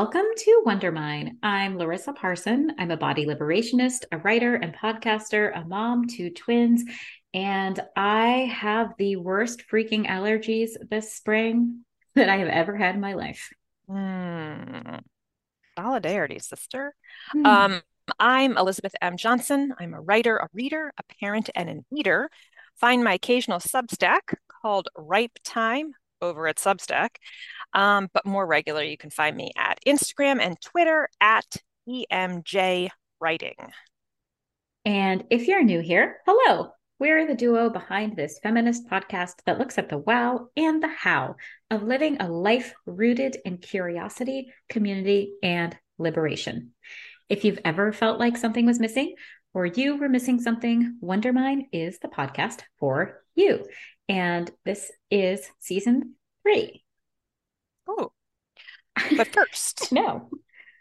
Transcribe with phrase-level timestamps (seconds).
[0.00, 1.36] Welcome to Wondermine.
[1.42, 2.72] I'm Larissa Parson.
[2.78, 6.84] I'm a body liberationist, a writer and podcaster, a mom to twins,
[7.34, 11.84] and I have the worst freaking allergies this spring
[12.14, 13.50] that I have ever had in my life.
[13.90, 15.00] Mm.
[15.78, 16.94] Solidarity, sister.
[17.32, 17.44] Hmm.
[17.44, 17.82] Um,
[18.18, 19.18] I'm Elizabeth M.
[19.18, 19.74] Johnson.
[19.78, 22.30] I'm a writer, a reader, a parent, and an eater.
[22.76, 27.16] Find my occasional Substack called Ripe Time over at Substack.
[27.72, 31.56] Um, but more regular, you can find me at Instagram and Twitter at
[31.88, 33.56] EMJ Writing.
[34.84, 36.72] And if you're new here, hello.
[36.98, 41.36] We're the duo behind this feminist podcast that looks at the wow and the how
[41.70, 46.72] of living a life rooted in curiosity, community, and liberation.
[47.30, 49.14] If you've ever felt like something was missing
[49.54, 53.64] or you were missing something, Wondermine is the podcast for you.
[54.10, 56.82] And this is season three.
[57.86, 58.10] Oh,
[59.16, 60.28] but first, no.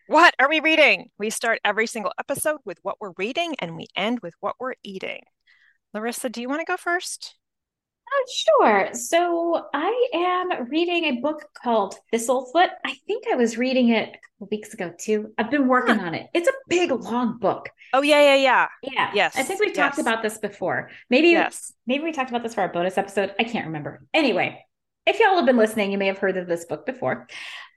[0.07, 1.11] What are we reading?
[1.19, 4.73] We start every single episode with what we're reading and we end with what we're
[4.83, 5.21] eating.
[5.93, 7.35] Larissa, do you want to go first?
[8.31, 8.89] Sure.
[8.93, 12.69] So I am reading a book called Thistlefoot.
[12.85, 15.33] I think I was reading it a couple weeks ago too.
[15.37, 16.07] I've been working huh.
[16.07, 16.27] on it.
[16.33, 17.69] It's a big, long book.
[17.93, 18.67] Oh yeah, yeah, yeah.
[18.83, 19.11] Yeah.
[19.13, 19.35] Yes.
[19.35, 19.77] I think we've yes.
[19.77, 20.91] talked about this before.
[21.09, 21.73] Maybe yes.
[21.87, 23.33] maybe we talked about this for our bonus episode.
[23.39, 24.03] I can't remember.
[24.13, 24.63] Anyway,
[25.05, 27.27] if y'all have been listening, you may have heard of this book before.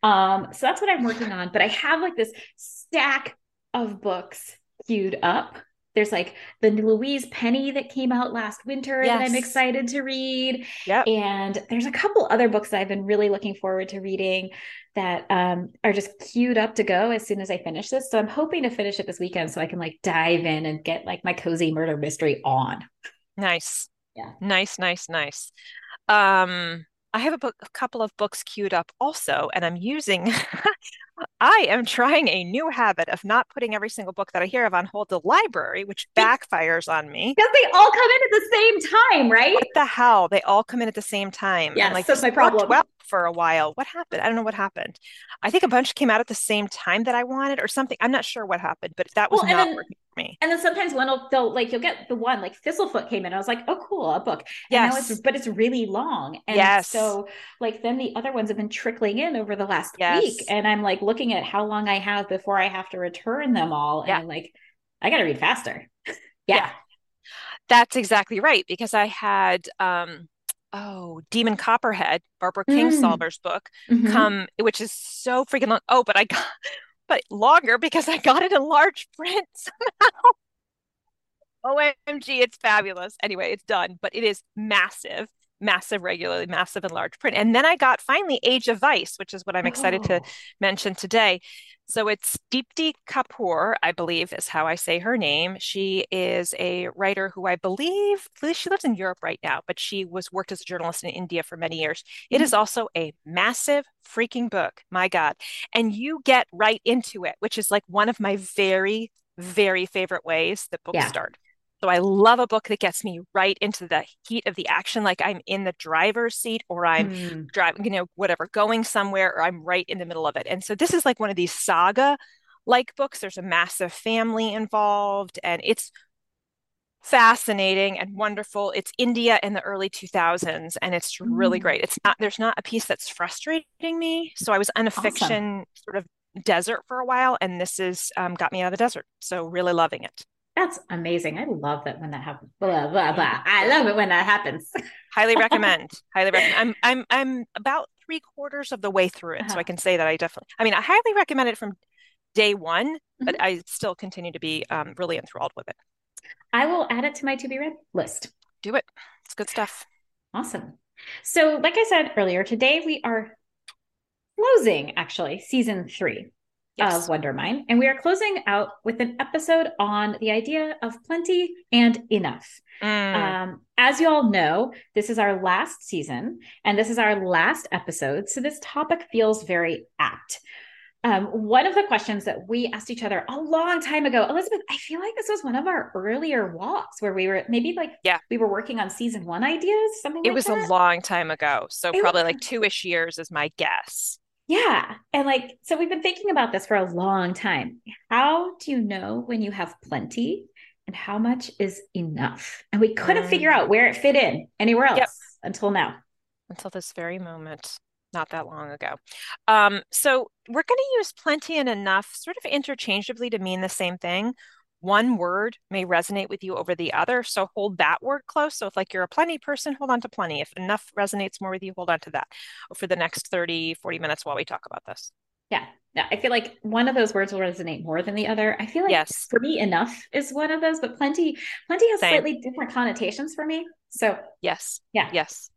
[0.02, 1.50] Um, so that's what I'm working on.
[1.52, 3.36] But I have like this stack
[3.72, 5.56] of books queued up
[5.94, 9.18] there's like the Louise Penny that came out last winter yes.
[9.18, 10.66] that I'm excited to read.
[10.86, 11.06] Yep.
[11.06, 14.50] And there's a couple other books that I've been really looking forward to reading
[14.94, 18.10] that um, are just queued up to go as soon as I finish this.
[18.10, 20.84] So I'm hoping to finish it this weekend so I can like dive in and
[20.84, 22.84] get like my cozy murder mystery on.
[23.36, 23.88] Nice.
[24.14, 24.32] Yeah.
[24.40, 25.52] Nice, nice, nice.
[26.08, 26.84] Um,
[27.14, 30.33] I have a book, a couple of books queued up also, and I'm using
[31.40, 34.64] I am trying a new habit of not putting every single book that I hear
[34.64, 37.34] of on hold the library, which backfires on me.
[37.36, 39.54] Because they all come in at the same time, right?
[39.54, 40.28] What the hell?
[40.28, 41.74] They all come in at the same time.
[41.76, 42.68] Yeah, like, that's my problem.
[42.68, 43.72] Well, for a while.
[43.74, 44.22] What happened?
[44.22, 44.98] I don't know what happened.
[45.42, 47.98] I think a bunch came out at the same time that I wanted or something.
[48.00, 50.38] I'm not sure what happened, but that was well, not then, working for me.
[50.40, 53.34] And then sometimes one will they'll like you'll get the one like Thistlefoot came in.
[53.34, 54.44] I was like, oh cool, a book.
[54.70, 55.10] yes.
[55.10, 56.40] It's, but it's really long.
[56.46, 56.88] And yes.
[56.88, 57.28] so
[57.60, 60.22] like then the other ones have been trickling in over the last yes.
[60.22, 60.44] week.
[60.48, 63.72] And I'm like looking at how long I have before I have to return them
[63.72, 64.05] all.
[64.06, 64.14] Yeah.
[64.14, 64.52] And I'm like,
[65.00, 65.88] I gotta read faster.
[66.06, 66.14] yeah.
[66.46, 66.70] yeah.
[67.68, 68.64] That's exactly right.
[68.66, 70.28] Because I had um
[70.72, 73.42] oh demon copperhead barbara kingsolver's mm.
[73.42, 74.11] book mm-hmm.
[74.11, 76.44] come which is so freaking long oh but i got
[77.08, 80.30] but longer because i got it in large print somehow
[81.64, 85.28] omg it's fabulous anyway it's done but it is massive
[85.62, 89.33] massive regularly massive and large print and then i got finally age of vice which
[89.33, 90.06] is what i'm excited oh.
[90.06, 90.20] to
[90.61, 91.40] mention today
[91.92, 95.56] so it's Deepti Kapoor, I believe is how I say her name.
[95.58, 100.06] She is a writer who I believe she lives in Europe right now, but she
[100.06, 102.00] was worked as a journalist in India for many years.
[102.00, 102.36] Mm-hmm.
[102.36, 105.34] It is also a massive freaking book, my God.
[105.74, 110.24] And you get right into it, which is like one of my very, very favorite
[110.24, 111.08] ways that books yeah.
[111.08, 111.36] start.
[111.82, 115.02] So I love a book that gets me right into the heat of the action,
[115.02, 117.50] like I'm in the driver's seat or I'm mm.
[117.50, 120.46] driving, you know, whatever, going somewhere, or I'm right in the middle of it.
[120.48, 122.16] And so this is like one of these saga
[122.66, 123.18] like books.
[123.18, 125.90] There's a massive family involved, and it's
[127.02, 128.72] fascinating and wonderful.
[128.76, 131.26] It's India in the early 2000s, and it's mm.
[131.28, 131.82] really great.
[131.82, 134.34] It's not, there's not a piece that's frustrating me.
[134.37, 135.02] So I was in a awesome.
[135.02, 136.06] fiction sort of
[136.44, 139.04] desert for a while, and this is um, got me out of the desert.
[139.19, 140.25] So really loving it.
[140.55, 141.38] That's amazing.
[141.38, 142.50] I love that when that happens.
[142.61, 143.40] Blah blah blah.
[143.44, 144.70] I love it when that happens.
[145.14, 145.90] highly recommend.
[146.14, 146.55] Highly recommend.
[146.58, 149.55] I'm I'm I'm about three quarters of the way through it, uh-huh.
[149.55, 150.49] so I can say that I definitely.
[150.58, 151.73] I mean, I highly recommend it from
[152.35, 153.25] day one, mm-hmm.
[153.25, 155.76] but I still continue to be um, really enthralled with it.
[156.53, 158.31] I will add it to my to be read list.
[158.62, 158.85] Do it.
[159.25, 159.87] It's good stuff.
[160.35, 160.75] Awesome.
[161.23, 163.37] So, like I said earlier, today we are
[164.38, 166.31] closing actually season three
[166.77, 167.05] yes.
[167.05, 167.65] of Wondermine.
[167.69, 172.49] And we are closing out with an episode on the idea of plenty and enough.
[172.83, 173.15] Mm.
[173.15, 177.69] Um, as you all know, this is our last season and this is our last
[177.73, 178.29] episode.
[178.29, 180.41] So this topic feels very apt.
[181.05, 184.61] Um, one of the questions that we asked each other a long time ago, Elizabeth,
[184.71, 187.91] I feel like this was one of our earlier walks where we were maybe like,
[188.05, 190.25] yeah, we were working on season one ideas, something.
[190.25, 190.67] It like was that.
[190.67, 192.33] a long time ago, so it probably was...
[192.33, 194.21] like two ish years is my guess.
[194.52, 194.96] Yeah.
[195.14, 197.81] And like, so we've been thinking about this for a long time.
[198.10, 200.44] How do you know when you have plenty
[200.87, 202.62] and how much is enough?
[202.70, 203.31] And we couldn't mm.
[203.31, 205.08] figure out where it fit in anywhere else yep.
[205.43, 205.94] until now.
[206.50, 207.78] Until this very moment.
[208.12, 208.96] not that long ago.
[209.49, 213.70] Um, so we're going to use plenty and enough sort of interchangeably to mean the
[213.70, 214.34] same thing.
[214.82, 217.23] One word may resonate with you over the other.
[217.23, 218.56] So hold that word close.
[218.56, 220.40] So if like you're a plenty person, hold on to plenty.
[220.40, 222.26] If enough resonates more with you, hold on to that
[222.75, 225.12] for the next 30, 40 minutes while we talk about this.
[225.50, 225.67] Yeah.
[225.94, 226.06] Yeah.
[226.11, 228.56] I feel like one of those words will resonate more than the other.
[228.61, 229.29] I feel like yes.
[229.31, 231.37] for me, enough is one of those, but plenty,
[231.69, 232.14] plenty has Same.
[232.14, 233.64] slightly different connotations for me.
[233.90, 234.81] So yes.
[234.93, 235.11] Yeah.
[235.12, 235.49] Yes.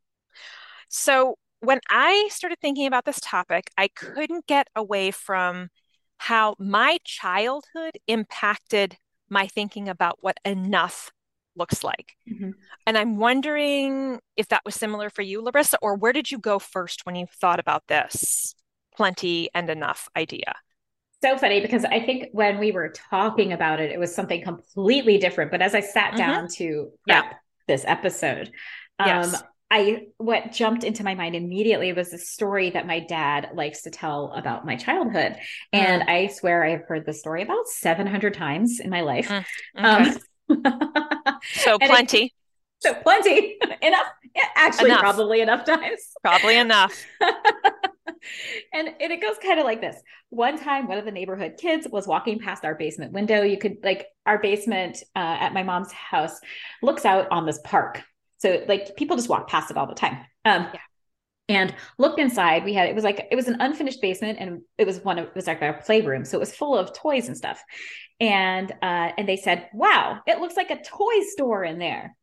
[0.89, 5.69] So when I started thinking about this topic, I couldn't get away from
[6.17, 8.97] how my childhood impacted
[9.29, 11.11] my thinking about what enough
[11.55, 12.15] looks like.
[12.29, 12.51] Mm-hmm.
[12.85, 16.59] And I'm wondering if that was similar for you, Larissa, or where did you go
[16.59, 18.55] first when you thought about this
[18.95, 20.53] plenty and enough idea?
[21.23, 25.17] So funny because I think when we were talking about it, it was something completely
[25.17, 25.49] different.
[25.49, 26.17] But as I sat mm-hmm.
[26.17, 27.33] down to prep yeah.
[27.67, 28.51] this episode,
[28.99, 29.43] um, yes.
[29.71, 33.91] I what jumped into my mind immediately was a story that my dad likes to
[33.91, 35.37] tell about my childhood,
[35.73, 36.09] and mm.
[36.09, 39.29] I swear I have heard the story about seven hundred times in my life.
[39.29, 39.45] Mm.
[40.07, 40.19] Okay.
[40.47, 42.25] Um, so plenty.
[42.25, 42.31] It,
[42.77, 44.05] so plenty enough.
[44.55, 44.99] Actually, enough.
[44.99, 46.11] probably enough times.
[46.21, 47.03] Probably enough.
[47.19, 49.99] and, and it goes kind of like this.
[50.29, 53.41] One time, one of the neighborhood kids was walking past our basement window.
[53.41, 56.39] You could like our basement uh, at my mom's house
[56.83, 58.03] looks out on this park
[58.37, 60.17] so like people just walk past it all the time.
[60.43, 60.79] Um, yeah.
[61.47, 62.65] And looked inside.
[62.65, 65.27] We had it was like it was an unfinished basement, and it was one of
[65.27, 67.63] it was like our playroom, so it was full of toys and stuff.
[68.19, 72.17] And uh, and they said, "Wow, it looks like a toy store in there."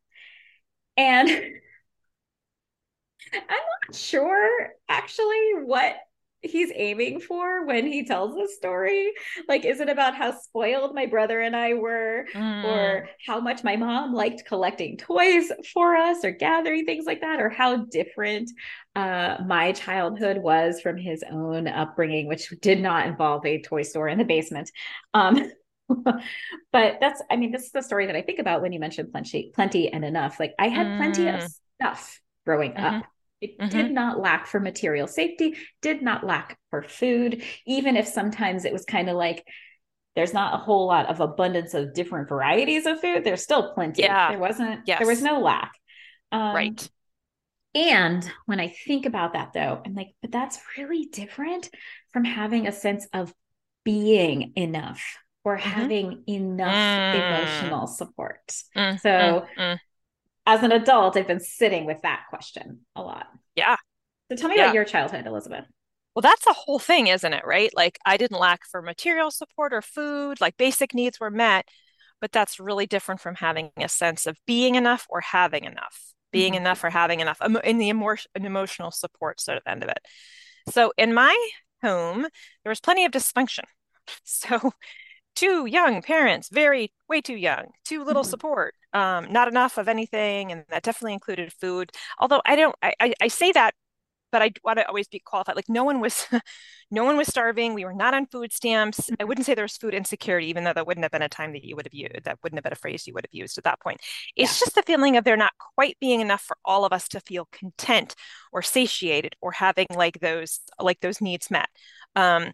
[0.97, 1.29] And
[3.33, 3.41] I'm
[3.89, 5.95] not sure actually what
[6.43, 9.11] he's aiming for when he tells the story?
[9.47, 12.63] Like, is it about how spoiled my brother and I were, mm.
[12.65, 17.39] or how much my mom liked collecting toys for us, or gathering things like that,
[17.39, 18.51] or how different
[18.95, 24.07] uh, my childhood was from his own upbringing, which did not involve a toy store
[24.07, 24.69] in the basement?
[25.13, 25.49] Um,
[25.87, 29.11] but that's, I mean, this is the story that I think about when you mentioned
[29.11, 30.39] plenty, plenty and enough.
[30.39, 30.97] Like, I had mm.
[30.97, 31.49] plenty of mm.
[31.79, 32.97] stuff growing mm-hmm.
[32.97, 33.05] up
[33.43, 33.69] it mm-hmm.
[33.69, 38.71] did not lack for material safety, did not lack for food, even if sometimes it
[38.71, 39.45] was kind of like
[40.15, 43.23] there's not a whole lot of abundance of different varieties of food.
[43.23, 44.03] There's still plenty.
[44.03, 44.29] Yeah.
[44.29, 44.99] There wasn't, yes.
[44.99, 45.73] there was no lack.
[46.31, 46.89] Um, right.
[47.75, 51.69] And when I think about that though, I'm like, but that's really different
[52.11, 53.33] from having a sense of
[53.83, 55.03] being enough
[55.43, 55.69] or mm-hmm.
[55.69, 57.15] having enough mm.
[57.15, 58.53] emotional support.
[58.77, 59.79] Mm, so mm, mm
[60.45, 63.27] as an adult, I've been sitting with that question a lot.
[63.55, 63.77] Yeah.
[64.29, 64.65] So tell me yeah.
[64.65, 65.65] about your childhood, Elizabeth.
[66.15, 67.45] Well, that's a whole thing, isn't it?
[67.45, 67.71] Right?
[67.75, 71.67] Like I didn't lack for material support or food, like basic needs were met,
[72.21, 76.53] but that's really different from having a sense of being enough or having enough, being
[76.53, 76.61] mm-hmm.
[76.61, 79.99] enough or having enough in the emo- emotional support sort of end of it.
[80.71, 81.35] So in my
[81.81, 83.63] home, there was plenty of dysfunction.
[84.25, 84.73] So
[85.33, 88.29] two young parents, very way too young, too little mm-hmm.
[88.29, 91.91] support, um, not enough of anything, and that definitely included food.
[92.19, 93.73] Although I don't, I, I, I say that,
[94.31, 95.55] but I want to always be qualified.
[95.55, 96.27] Like no one was,
[96.91, 97.73] no one was starving.
[97.73, 99.09] We were not on food stamps.
[99.19, 101.53] I wouldn't say there was food insecurity, even though that wouldn't have been a time
[101.53, 102.25] that you would have used.
[102.25, 104.01] That wouldn't have been a phrase you would have used at that point.
[104.35, 104.65] It's yeah.
[104.65, 107.47] just the feeling of there not quite being enough for all of us to feel
[107.51, 108.15] content
[108.51, 111.69] or satiated or having like those like those needs met.
[112.15, 112.51] Um,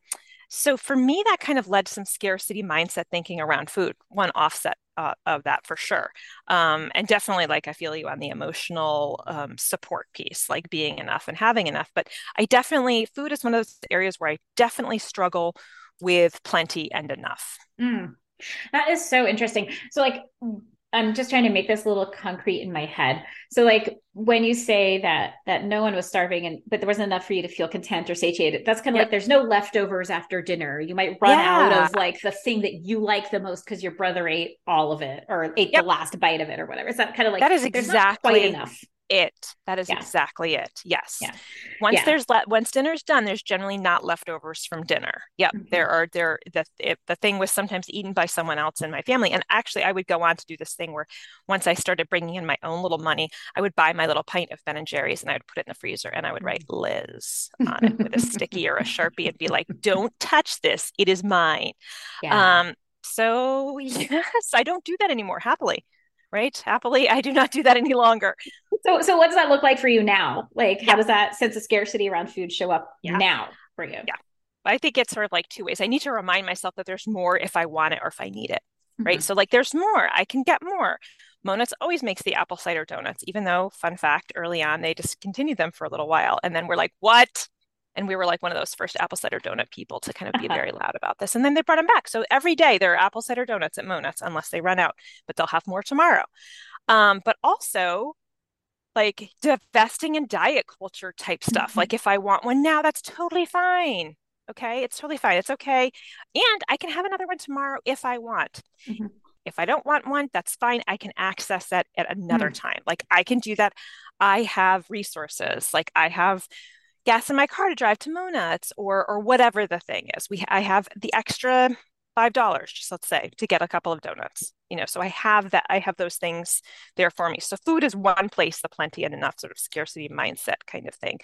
[0.49, 4.31] so for me, that kind of led to some scarcity mindset thinking around food, one
[4.33, 6.11] offset uh, of that for sure.
[6.49, 10.99] Um, and definitely, like, I feel you on the emotional um, support piece, like being
[10.99, 11.89] enough and having enough.
[11.95, 15.55] But I definitely, food is one of those areas where I definitely struggle
[16.01, 17.57] with plenty and enough.
[17.79, 18.15] Mm.
[18.73, 19.71] That is so interesting.
[19.91, 20.21] So, like,
[20.91, 23.23] I'm just trying to make this a little concrete in my head.
[23.51, 27.05] So like when you say that that no one was starving and but there wasn't
[27.05, 29.05] enough for you to feel content or satiated, that's kind of yep.
[29.05, 30.79] like there's no leftovers after dinner.
[30.79, 31.71] You might run yeah.
[31.71, 34.91] out of like the thing that you like the most because your brother ate all
[34.91, 35.83] of it or ate yep.
[35.83, 36.89] the last bite of it or whatever.
[36.89, 38.75] Is that kind of like that is exactly enough
[39.09, 39.55] it.
[39.65, 39.97] That is yeah.
[39.97, 40.81] exactly it.
[40.85, 41.17] Yes.
[41.21, 41.31] Yeah.
[41.81, 42.05] Once yeah.
[42.05, 45.23] there's le- once dinner's done, there's generally not leftovers from dinner.
[45.37, 45.53] Yep.
[45.53, 45.65] Mm-hmm.
[45.71, 49.01] There are there the it, the thing was sometimes eaten by someone else in my
[49.01, 49.31] family.
[49.31, 51.07] And actually, I would go on to do this thing where
[51.47, 54.51] once I started bringing in my own little money, I would buy my little pint
[54.51, 56.43] of Ben and Jerry's and I would put it in the freezer and I would
[56.43, 60.61] write Liz on it with a sticky or a sharpie and be like, "Don't touch
[60.61, 60.91] this.
[60.97, 61.73] It is mine."
[62.21, 62.59] Yeah.
[62.59, 62.73] Um.
[63.03, 65.39] So yes, I don't do that anymore.
[65.39, 65.85] Happily
[66.31, 66.61] right?
[66.65, 68.35] Happily, I do not do that any longer.
[68.85, 70.49] So, so what does that look like for you now?
[70.53, 73.17] Like, how does that sense of scarcity around food show up yeah.
[73.17, 73.99] now for you?
[74.07, 74.15] Yeah,
[74.65, 75.81] I think it's sort of like two ways.
[75.81, 78.29] I need to remind myself that there's more if I want it or if I
[78.29, 78.61] need it,
[78.99, 79.03] mm-hmm.
[79.03, 79.23] right?
[79.23, 80.09] So, like, there's more.
[80.13, 80.99] I can get more.
[81.43, 85.57] Monuts always makes the apple cider donuts, even though, fun fact, early on they discontinued
[85.57, 87.47] them for a little while, and then we're like, what?
[87.95, 90.39] And we were like one of those first apple cider donut people to kind of
[90.39, 91.35] be very loud about this.
[91.35, 92.07] And then they brought them back.
[92.07, 94.95] So every day there are apple cider donuts at Monuts unless they run out,
[95.27, 96.23] but they'll have more tomorrow.
[96.87, 98.13] Um, but also
[98.95, 101.71] like divesting in diet culture type stuff.
[101.71, 101.79] Mm-hmm.
[101.79, 104.15] Like if I want one now, that's totally fine.
[104.49, 104.83] Okay.
[104.83, 105.37] It's totally fine.
[105.37, 105.91] It's okay.
[106.35, 108.61] And I can have another one tomorrow if I want.
[108.87, 109.07] Mm-hmm.
[109.45, 110.81] If I don't want one, that's fine.
[110.87, 112.53] I can access that at another mm.
[112.53, 112.81] time.
[112.85, 113.73] Like I can do that.
[114.19, 115.73] I have resources.
[115.73, 116.47] Like I have
[117.05, 120.29] gas in my car to drive to Monuts or or whatever the thing is.
[120.29, 121.75] We I have the extra
[122.19, 124.51] five dollars, just let's say, to get a couple of donuts.
[124.69, 125.65] You know, so I have that.
[125.69, 126.61] I have those things
[126.97, 127.39] there for me.
[127.39, 130.95] So food is one place the plenty and enough sort of scarcity mindset kind of
[130.95, 131.19] thing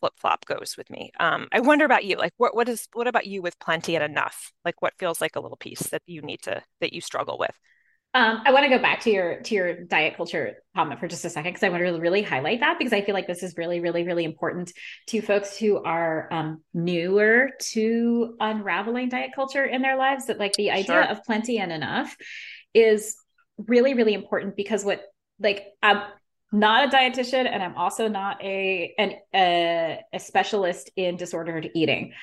[0.00, 1.10] flip flop goes with me.
[1.18, 2.16] Um, I wonder about you.
[2.16, 4.52] Like, what what is what about you with plenty and enough?
[4.64, 7.54] Like, what feels like a little piece that you need to that you struggle with?
[8.18, 11.24] Um, I want to go back to your to your diet culture comment for just
[11.24, 13.56] a second because I want to really highlight that because I feel like this is
[13.56, 14.72] really, really, really important
[15.06, 20.26] to folks who are um, newer to unraveling diet culture in their lives.
[20.26, 21.04] That like the idea sure.
[21.04, 22.16] of plenty and enough
[22.74, 23.16] is
[23.56, 25.00] really, really important because what
[25.38, 26.02] like I'm
[26.50, 32.14] not a dietitian and i'm also not a an a, a specialist in disordered eating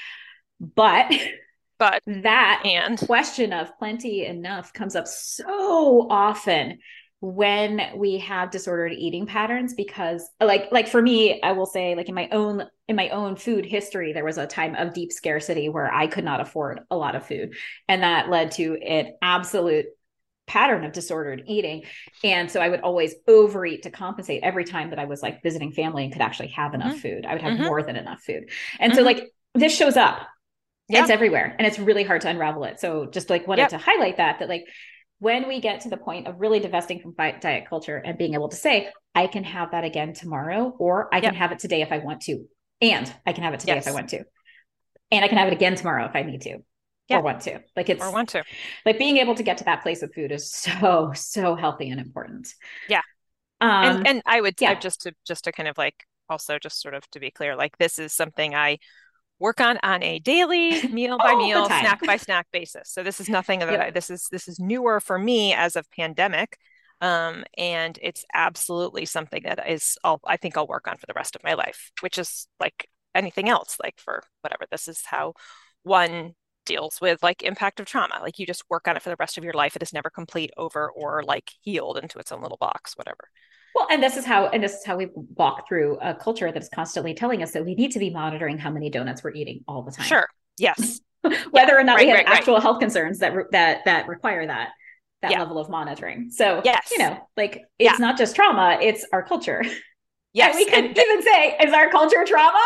[0.60, 1.14] but
[1.78, 6.78] but that and question of plenty enough comes up so often
[7.22, 12.10] when we have disordered eating patterns because like like for me i will say like
[12.10, 15.70] in my own in my own food history there was a time of deep scarcity
[15.70, 17.56] where i could not afford a lot of food
[17.88, 19.86] and that led to an absolute
[20.48, 21.84] pattern of disordered eating.
[22.24, 25.72] And so I would always overeat to compensate every time that I was like visiting
[25.72, 27.00] family and could actually have enough mm-hmm.
[27.00, 27.26] food.
[27.26, 27.66] I would have mm-hmm.
[27.66, 28.50] more than enough food.
[28.80, 29.00] And mm-hmm.
[29.00, 30.28] so like this shows up.
[30.88, 31.02] Yeah.
[31.02, 32.80] It's everywhere and it's really hard to unravel it.
[32.80, 33.70] So just like wanted yep.
[33.72, 34.66] to highlight that that like
[35.20, 38.50] when we get to the point of really divesting from diet culture and being able
[38.50, 41.92] to say, I can have that again tomorrow, or I can have it today if
[41.92, 42.46] I want to,
[42.82, 43.88] and I can have it today yes.
[43.88, 44.26] if I want to,
[45.12, 46.60] and I can have it again tomorrow if I need to
[47.08, 47.18] yeah.
[47.18, 47.62] or want to.
[47.76, 48.44] Like it's or want to.
[48.86, 52.00] Like being able to get to that place with food is so so healthy and
[52.00, 52.54] important.
[52.90, 53.02] Yeah.
[53.62, 54.76] Um, and and I would yeah.
[54.76, 55.96] just to just to kind of like
[56.30, 58.80] also just sort of to be clear, like this is something I
[59.40, 63.30] work on on a daily meal by meal snack by snack basis so this is
[63.30, 63.82] nothing that yep.
[63.82, 66.58] I, this is this is newer for me as of pandemic
[67.02, 71.14] um, and it's absolutely something that is I'll, i think i'll work on for the
[71.16, 75.34] rest of my life which is like anything else like for whatever this is how
[75.84, 76.34] one
[76.66, 78.20] deals with like impact of trauma.
[78.22, 79.76] Like you just work on it for the rest of your life.
[79.76, 83.30] It is never complete, over, or like healed into its own little box, whatever.
[83.76, 86.64] Well, and this is how and this is how we walk through a culture that
[86.64, 89.66] is constantly telling us that we need to be monitoring how many donuts we're eating
[89.68, 90.06] all the time.
[90.06, 90.26] Sure.
[90.58, 91.02] Yes.
[91.22, 91.74] Whether yeah.
[91.74, 92.64] or not right, we have right, actual right.
[92.64, 94.70] health concerns that that that require that
[95.22, 95.40] that yeah.
[95.40, 96.30] level of monitoring.
[96.32, 96.90] So, yes.
[96.90, 97.98] you know, like it's yeah.
[98.00, 99.64] not just trauma, it's our culture.
[100.36, 100.54] Yes.
[100.54, 102.62] And we could and even say, is our culture trauma?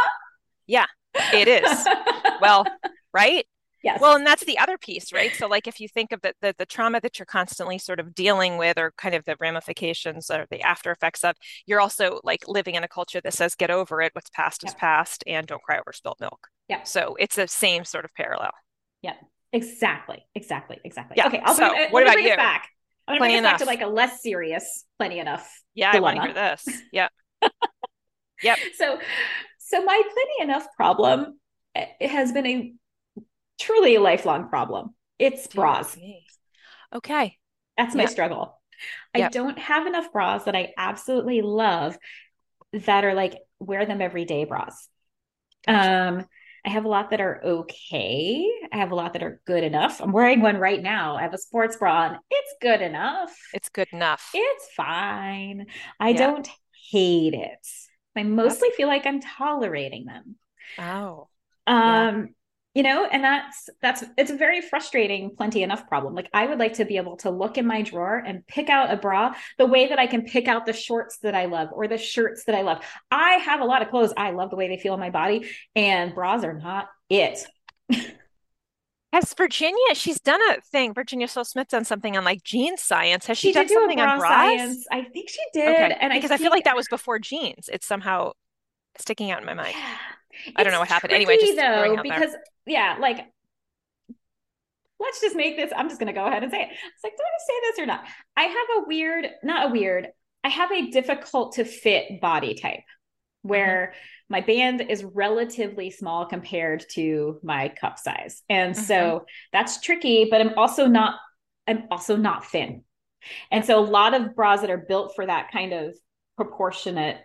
[0.65, 0.87] Yeah,
[1.31, 1.87] it is.
[2.41, 2.65] well,
[3.13, 3.45] right?
[3.83, 4.01] Yes.
[4.01, 5.31] Well, and that's the other piece, right?
[5.33, 8.13] So, like, if you think of the, the, the trauma that you're constantly sort of
[8.13, 12.47] dealing with, or kind of the ramifications or the after effects of, you're also like
[12.47, 14.13] living in a culture that says, "Get over it.
[14.13, 16.83] What's past is past, and don't cry over spilled milk." Yeah.
[16.83, 18.51] So it's the same sort of parallel.
[19.01, 19.13] Yeah.
[19.51, 20.25] Exactly.
[20.35, 20.79] Exactly.
[20.83, 21.15] Exactly.
[21.17, 21.27] Yeah.
[21.27, 21.41] Okay.
[21.43, 22.35] I'll so, bring, what about bring you?
[22.35, 22.69] back.
[23.07, 25.49] I'm going to bring it back to like a less serious, plenty enough.
[25.73, 26.21] Yeah, dilemma.
[26.21, 26.81] I want to hear this.
[26.91, 27.07] Yeah.
[28.43, 28.59] yep.
[28.75, 28.99] So,
[29.57, 31.39] so my plenty enough problem
[31.73, 32.73] eh, it has been a
[33.59, 34.95] truly a lifelong problem.
[35.17, 35.97] It's bras.
[36.93, 37.37] Okay.
[37.77, 38.11] That's my yep.
[38.11, 38.61] struggle.
[39.15, 39.25] Yep.
[39.25, 41.97] I don't have enough bras that I absolutely love
[42.73, 44.87] that are like wear them every day bras.
[45.67, 46.25] Um,
[46.65, 48.45] I have a lot that are okay.
[48.71, 50.01] I have a lot that are good enough.
[50.01, 51.15] I'm wearing one right now.
[51.15, 53.35] I have a sports bra and it's good enough.
[53.53, 54.29] It's good enough.
[54.33, 55.67] It's fine.
[55.99, 56.47] I don't
[56.91, 57.67] hate it.
[58.15, 60.35] I mostly feel like I'm tolerating them.
[60.77, 61.27] Oh.
[61.67, 62.35] Um,
[62.79, 66.59] you know and that's that's it's a very frustrating plenty enough problem like i would
[66.59, 69.65] like to be able to look in my drawer and pick out a bra the
[69.65, 72.55] way that i can pick out the shorts that i love or the shirts that
[72.55, 72.81] i love
[73.11, 75.45] i have a lot of clothes i love the way they feel on my body
[75.75, 77.45] and bras are not it
[79.11, 79.95] Has Virginia?
[79.95, 80.93] She's done a thing.
[80.93, 83.25] Virginia Sole Smith done something on like jeans science.
[83.25, 84.29] Has she, she done do something bra on bras?
[84.29, 84.85] Science.
[84.91, 85.67] I think she did.
[85.67, 85.97] Okay.
[85.99, 86.41] And because I, think...
[86.41, 87.69] I, feel like that was before jeans.
[87.73, 88.33] It's somehow
[88.99, 89.75] sticking out in my mind.
[90.55, 91.13] I don't know what happened.
[91.13, 93.25] Anyway, just though because there yeah, like
[94.99, 95.71] let's just make this.
[95.75, 96.69] I'm just going to go ahead and say it.
[96.69, 98.05] It's like, do I say this or not?
[98.35, 100.09] I have a weird, not a weird,
[100.43, 102.83] I have a difficult to fit body type
[103.41, 104.33] where mm-hmm.
[104.33, 108.43] my band is relatively small compared to my cup size.
[108.49, 108.83] And mm-hmm.
[108.83, 111.15] so that's tricky, but I'm also not,
[111.67, 112.83] I'm also not thin.
[113.51, 115.95] And so a lot of bras that are built for that kind of
[116.35, 117.17] proportionate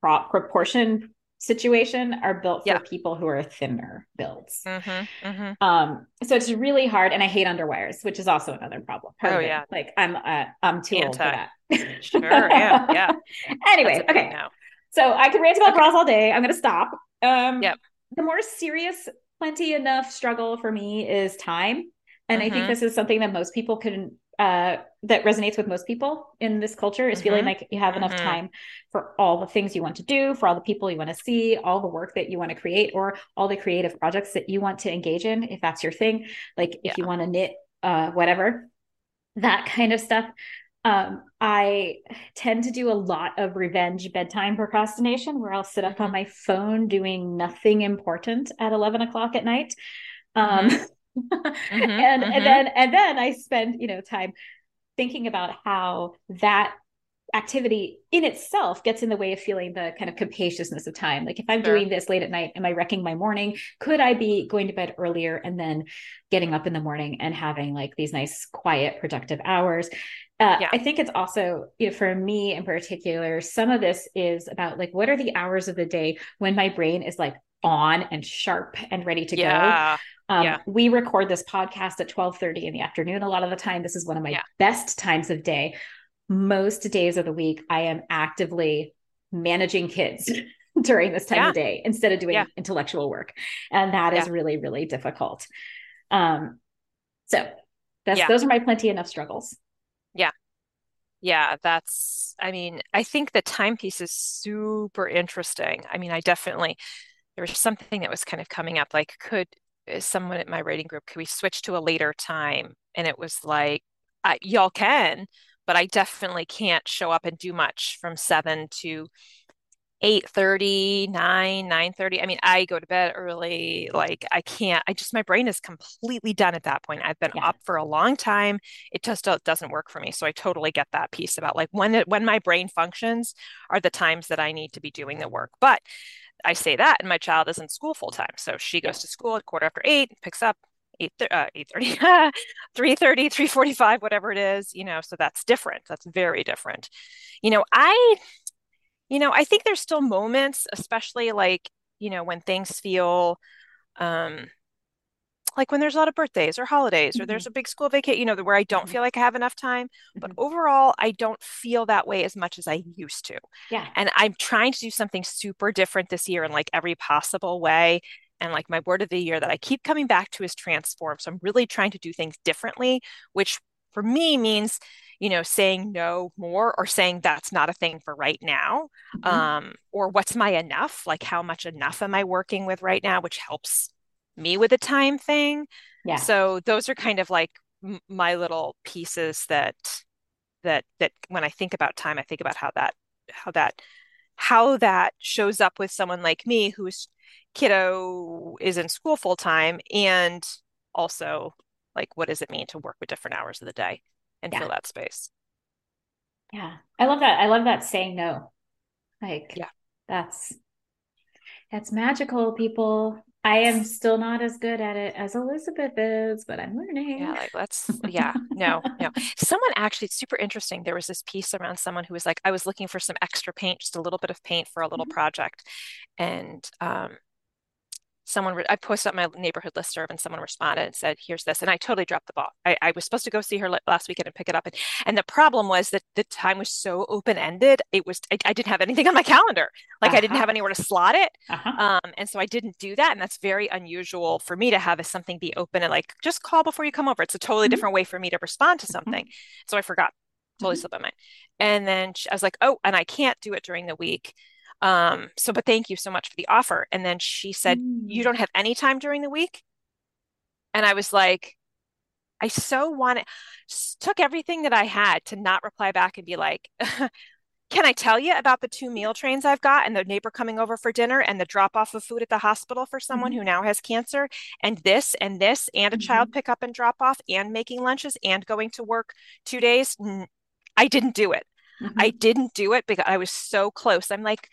[0.00, 2.78] prop proportion situation are built for yeah.
[2.78, 4.60] people who are thinner builds.
[4.66, 5.64] Mm-hmm, mm-hmm.
[5.64, 9.14] Um, so it's really hard, and I hate underwires, which is also another problem.
[9.22, 11.06] oh yeah, like I'm uh, I'm too Anti.
[11.06, 11.50] old for that.
[12.04, 13.12] sure, yeah, yeah.
[13.68, 14.30] anyway, okay.
[14.30, 14.50] Now.
[14.90, 15.78] So I could rant about okay.
[15.78, 16.32] bras all day.
[16.32, 16.90] I'm going to stop.
[17.22, 17.78] Um, yep.
[18.16, 21.84] The more serious, plenty enough struggle for me is time,
[22.28, 22.46] and mm-hmm.
[22.46, 22.68] I think mm-hmm.
[22.68, 26.74] this is something that most people can uh, that resonates with most people in this
[26.74, 27.28] culture is mm-hmm.
[27.28, 28.24] feeling like you have enough mm-hmm.
[28.24, 28.50] time
[28.92, 31.14] for all the things you want to do, for all the people you want to
[31.14, 34.48] see, all the work that you want to create, or all the creative projects that
[34.48, 36.26] you want to engage in, if that's your thing.
[36.56, 36.94] Like if yeah.
[36.96, 37.52] you want to knit,
[37.82, 38.68] uh, whatever,
[39.36, 40.26] that kind of stuff.
[40.84, 41.96] Um, I
[42.36, 46.12] tend to do a lot of revenge bedtime procrastination where I'll sit up on mm-hmm.
[46.12, 49.74] my phone doing nothing important at 11 o'clock at night.
[50.36, 50.70] Um,
[51.32, 51.46] mm-hmm.
[51.70, 52.32] and mm-hmm.
[52.32, 54.32] and then and then I spend you know time
[54.96, 56.74] thinking about how that
[57.34, 61.24] activity in itself gets in the way of feeling the kind of capaciousness of time.
[61.24, 61.76] Like if I'm sure.
[61.76, 63.56] doing this late at night, am I wrecking my morning?
[63.80, 65.84] Could I be going to bed earlier and then
[66.30, 69.90] getting up in the morning and having like these nice, quiet, productive hours?
[70.40, 70.68] Uh, yeah.
[70.72, 74.78] I think it's also, you know, for me in particular, some of this is about
[74.78, 78.24] like what are the hours of the day when my brain is like on and
[78.24, 79.96] sharp and ready to yeah.
[79.96, 80.02] go.
[80.28, 80.58] Um, yeah.
[80.66, 83.22] We record this podcast at 12:30 in the afternoon.
[83.22, 84.42] A lot of the time, this is one of my yeah.
[84.58, 85.76] best times of day.
[86.28, 88.94] Most days of the week, I am actively
[89.32, 90.30] managing kids
[90.82, 91.48] during this time yeah.
[91.48, 93.32] of day instead of doing intellectual work,
[93.70, 95.46] and that is really, really difficult.
[96.10, 96.60] Um,
[97.26, 97.48] so
[98.04, 99.56] that's those are my plenty enough struggles.
[100.14, 100.30] Yeah,
[101.20, 102.34] yeah, that's.
[102.40, 105.82] I mean, I think the timepiece is super interesting.
[105.90, 106.76] I mean, I definitely
[107.34, 109.48] there was something that was kind of coming up like could
[110.00, 112.74] someone at my writing group could we switch to a later time?
[112.94, 113.82] And it was like
[114.42, 115.26] y'all can
[115.66, 119.06] but i definitely can't show up and do much from 7 to
[120.00, 124.82] 8 30 9 9 30 i mean i go to bed early like i can't
[124.86, 127.02] i just my brain is completely done at that point.
[127.04, 127.48] I've been yeah.
[127.48, 128.60] up for a long time.
[128.92, 130.12] It just doesn't work for me.
[130.12, 133.34] So i totally get that piece about like when it, when my brain functions
[133.70, 135.50] are the times that i need to be doing the work.
[135.60, 135.80] But
[136.44, 138.34] I say that, and my child is in school full time.
[138.36, 140.56] So she goes to school at quarter after eight, picks up
[141.00, 141.98] 8 uh, 8:30
[142.74, 145.82] 3:30 3:45 whatever it is you know so that's different.
[145.88, 146.88] That's very different.
[147.42, 148.16] You know i
[149.08, 153.38] you know i think there's still moments especially like you know when things feel
[153.98, 154.46] um
[155.58, 157.24] like when there's a lot of birthdays or holidays mm-hmm.
[157.24, 157.50] or there's mm-hmm.
[157.50, 158.92] a big school vacation, you know, where I don't mm-hmm.
[158.92, 159.88] feel like I have enough time.
[159.88, 160.20] Mm-hmm.
[160.20, 163.38] But overall, I don't feel that way as much as I used to.
[163.70, 163.88] Yeah.
[163.96, 168.00] And I'm trying to do something super different this year in like every possible way.
[168.40, 171.16] And like my word of the year that I keep coming back to is transform.
[171.18, 173.00] So I'm really trying to do things differently,
[173.32, 173.58] which
[173.92, 174.78] for me means,
[175.18, 178.90] you know, saying no more or saying that's not a thing for right now.
[179.16, 179.28] Mm-hmm.
[179.28, 181.04] Um, or what's my enough?
[181.04, 183.90] Like how much enough am I working with right now, which helps
[184.38, 185.66] me with a time thing.
[186.04, 186.16] Yeah.
[186.16, 187.50] So those are kind of like
[187.84, 189.76] m- my little pieces that
[190.62, 192.94] that that when I think about time, I think about how that
[193.30, 193.82] how that
[194.36, 197.08] how that shows up with someone like me whose
[197.54, 200.46] kiddo is in school full time and
[200.94, 201.54] also
[201.94, 204.00] like what does it mean to work with different hours of the day
[204.42, 204.60] and yeah.
[204.60, 205.30] fill that space.
[206.52, 206.76] Yeah.
[206.98, 207.40] I love that.
[207.40, 208.52] I love that saying no.
[209.20, 209.68] Like yeah.
[210.08, 210.54] that's
[211.70, 213.22] that's magical, people.
[213.44, 217.20] I am still not as good at it as Elizabeth is, but I'm learning.
[217.20, 219.10] Yeah, like let's yeah, no, no.
[219.36, 220.82] Someone actually it's super interesting.
[220.82, 223.52] There was this piece around someone who was like, I was looking for some extra
[223.52, 225.12] paint, just a little bit of paint for a little mm-hmm.
[225.12, 225.64] project.
[226.18, 227.16] And um
[228.28, 231.44] someone re- I posted up my neighborhood list serve and someone responded and said, "Here's
[231.44, 232.50] this," and I totally dropped the ball.
[232.64, 234.74] I, I was supposed to go see her last weekend and pick it up, and
[235.06, 237.80] and the problem was that the time was so open ended.
[237.90, 239.70] It was I, I, didn't have anything on my calendar,
[240.02, 240.18] like uh-huh.
[240.18, 240.40] I didn't uh-huh.
[240.40, 241.98] have anywhere to slot it, uh-huh.
[242.04, 245.04] um, and so I didn't do that, and that's very unusual for me to have
[245.06, 247.22] something be open and like just call before you come over.
[247.22, 247.70] It's a totally mm-hmm.
[247.70, 248.92] different way for me to respond to mm-hmm.
[248.92, 249.24] something.
[249.24, 249.68] Mm-hmm.
[249.68, 250.12] So I forgot,
[250.60, 250.80] totally mm-hmm.
[250.80, 251.14] slipped my mind,
[251.58, 254.34] and then I was like, oh, and I can't do it during the week.
[254.80, 256.86] Um, so, but thank you so much for the offer.
[256.92, 258.02] And then she said, mm.
[258.06, 259.62] You don't have any time during the week?
[260.74, 261.56] And I was like,
[262.40, 263.24] I so wanted,
[264.00, 266.68] took everything that I had to not reply back and be like,
[267.70, 270.58] Can I tell you about the two meal trains I've got and the neighbor coming
[270.58, 273.40] over for dinner and the drop off of food at the hospital for someone mm-hmm.
[273.40, 274.28] who now has cancer
[274.62, 276.06] and this and this and a mm-hmm.
[276.06, 279.12] child pick up and drop off and making lunches and going to work
[279.44, 279.98] two days?
[280.78, 281.46] I didn't do it.
[281.82, 282.00] Mm-hmm.
[282.00, 284.10] I didn't do it because I was so close.
[284.10, 284.48] I'm like,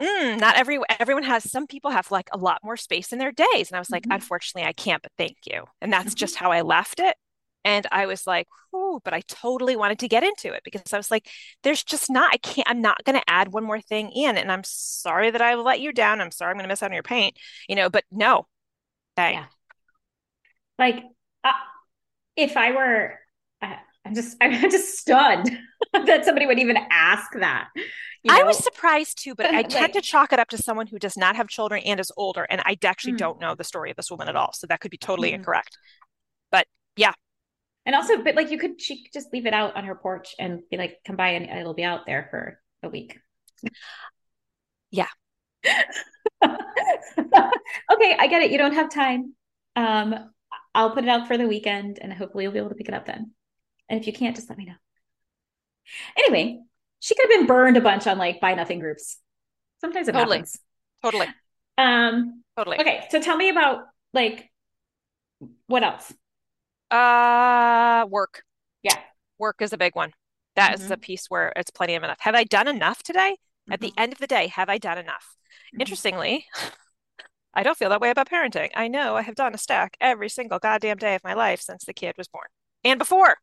[0.00, 3.32] mm, not every everyone has some people have like a lot more space in their
[3.32, 3.70] days.
[3.70, 4.12] And I was like, mm-hmm.
[4.12, 5.64] unfortunately, I can't, but thank you.
[5.80, 6.16] And that's mm-hmm.
[6.16, 7.16] just how I left it.
[7.64, 10.96] And I was like, "Ooh!" but I totally wanted to get into it because I
[10.96, 11.28] was like,
[11.62, 14.36] there's just not, I can't, I'm not going to add one more thing in.
[14.36, 16.20] And I'm sorry that I let you down.
[16.20, 17.36] I'm sorry I'm going to miss out on your paint,
[17.68, 18.46] you know, but no.
[19.16, 19.44] Yeah.
[20.78, 21.04] Like,
[21.44, 21.52] uh,
[22.36, 23.18] if I were,
[24.04, 25.50] I'm just, I'm just stunned
[25.92, 27.68] that somebody would even ask that.
[28.22, 28.40] You know?
[28.40, 30.98] I was surprised too, but I tend like, to chalk it up to someone who
[30.98, 32.46] does not have children and is older.
[32.48, 33.18] And I actually mm-hmm.
[33.18, 34.52] don't know the story of this woman at all.
[34.52, 35.36] So that could be totally mm-hmm.
[35.36, 35.76] incorrect.
[36.50, 37.12] But yeah.
[37.84, 40.36] And also, but like you could, she could just leave it out on her porch
[40.38, 43.18] and be like, come by and it'll be out there for a week.
[44.94, 45.06] Yeah.
[45.64, 45.72] okay,
[46.42, 48.50] I get it.
[48.50, 49.34] You don't have time.
[49.74, 50.30] Um,
[50.74, 52.94] I'll put it out for the weekend and hopefully you'll be able to pick it
[52.94, 53.32] up then.
[53.92, 54.74] And if you can't, just let me know.
[56.16, 56.60] Anyway,
[56.98, 59.18] she could have been burned a bunch on like buy nothing groups.
[59.82, 60.38] Sometimes it totally.
[60.38, 60.58] happens.
[61.04, 61.26] Totally.
[61.76, 62.80] Um totally.
[62.80, 64.50] Okay, so tell me about like
[65.66, 66.10] what else?
[66.90, 68.44] Uh work.
[68.82, 68.96] Yeah.
[69.38, 70.12] Work is a big one.
[70.56, 70.84] That mm-hmm.
[70.84, 72.20] is a piece where it's plenty of enough.
[72.20, 73.36] Have I done enough today?
[73.36, 73.72] Mm-hmm.
[73.74, 74.00] At the mm-hmm.
[74.00, 75.36] end of the day, have I done enough?
[75.74, 75.82] Mm-hmm.
[75.82, 76.46] Interestingly,
[77.54, 78.70] I don't feel that way about parenting.
[78.74, 81.84] I know I have done a stack every single goddamn day of my life since
[81.84, 82.46] the kid was born
[82.84, 83.36] and before.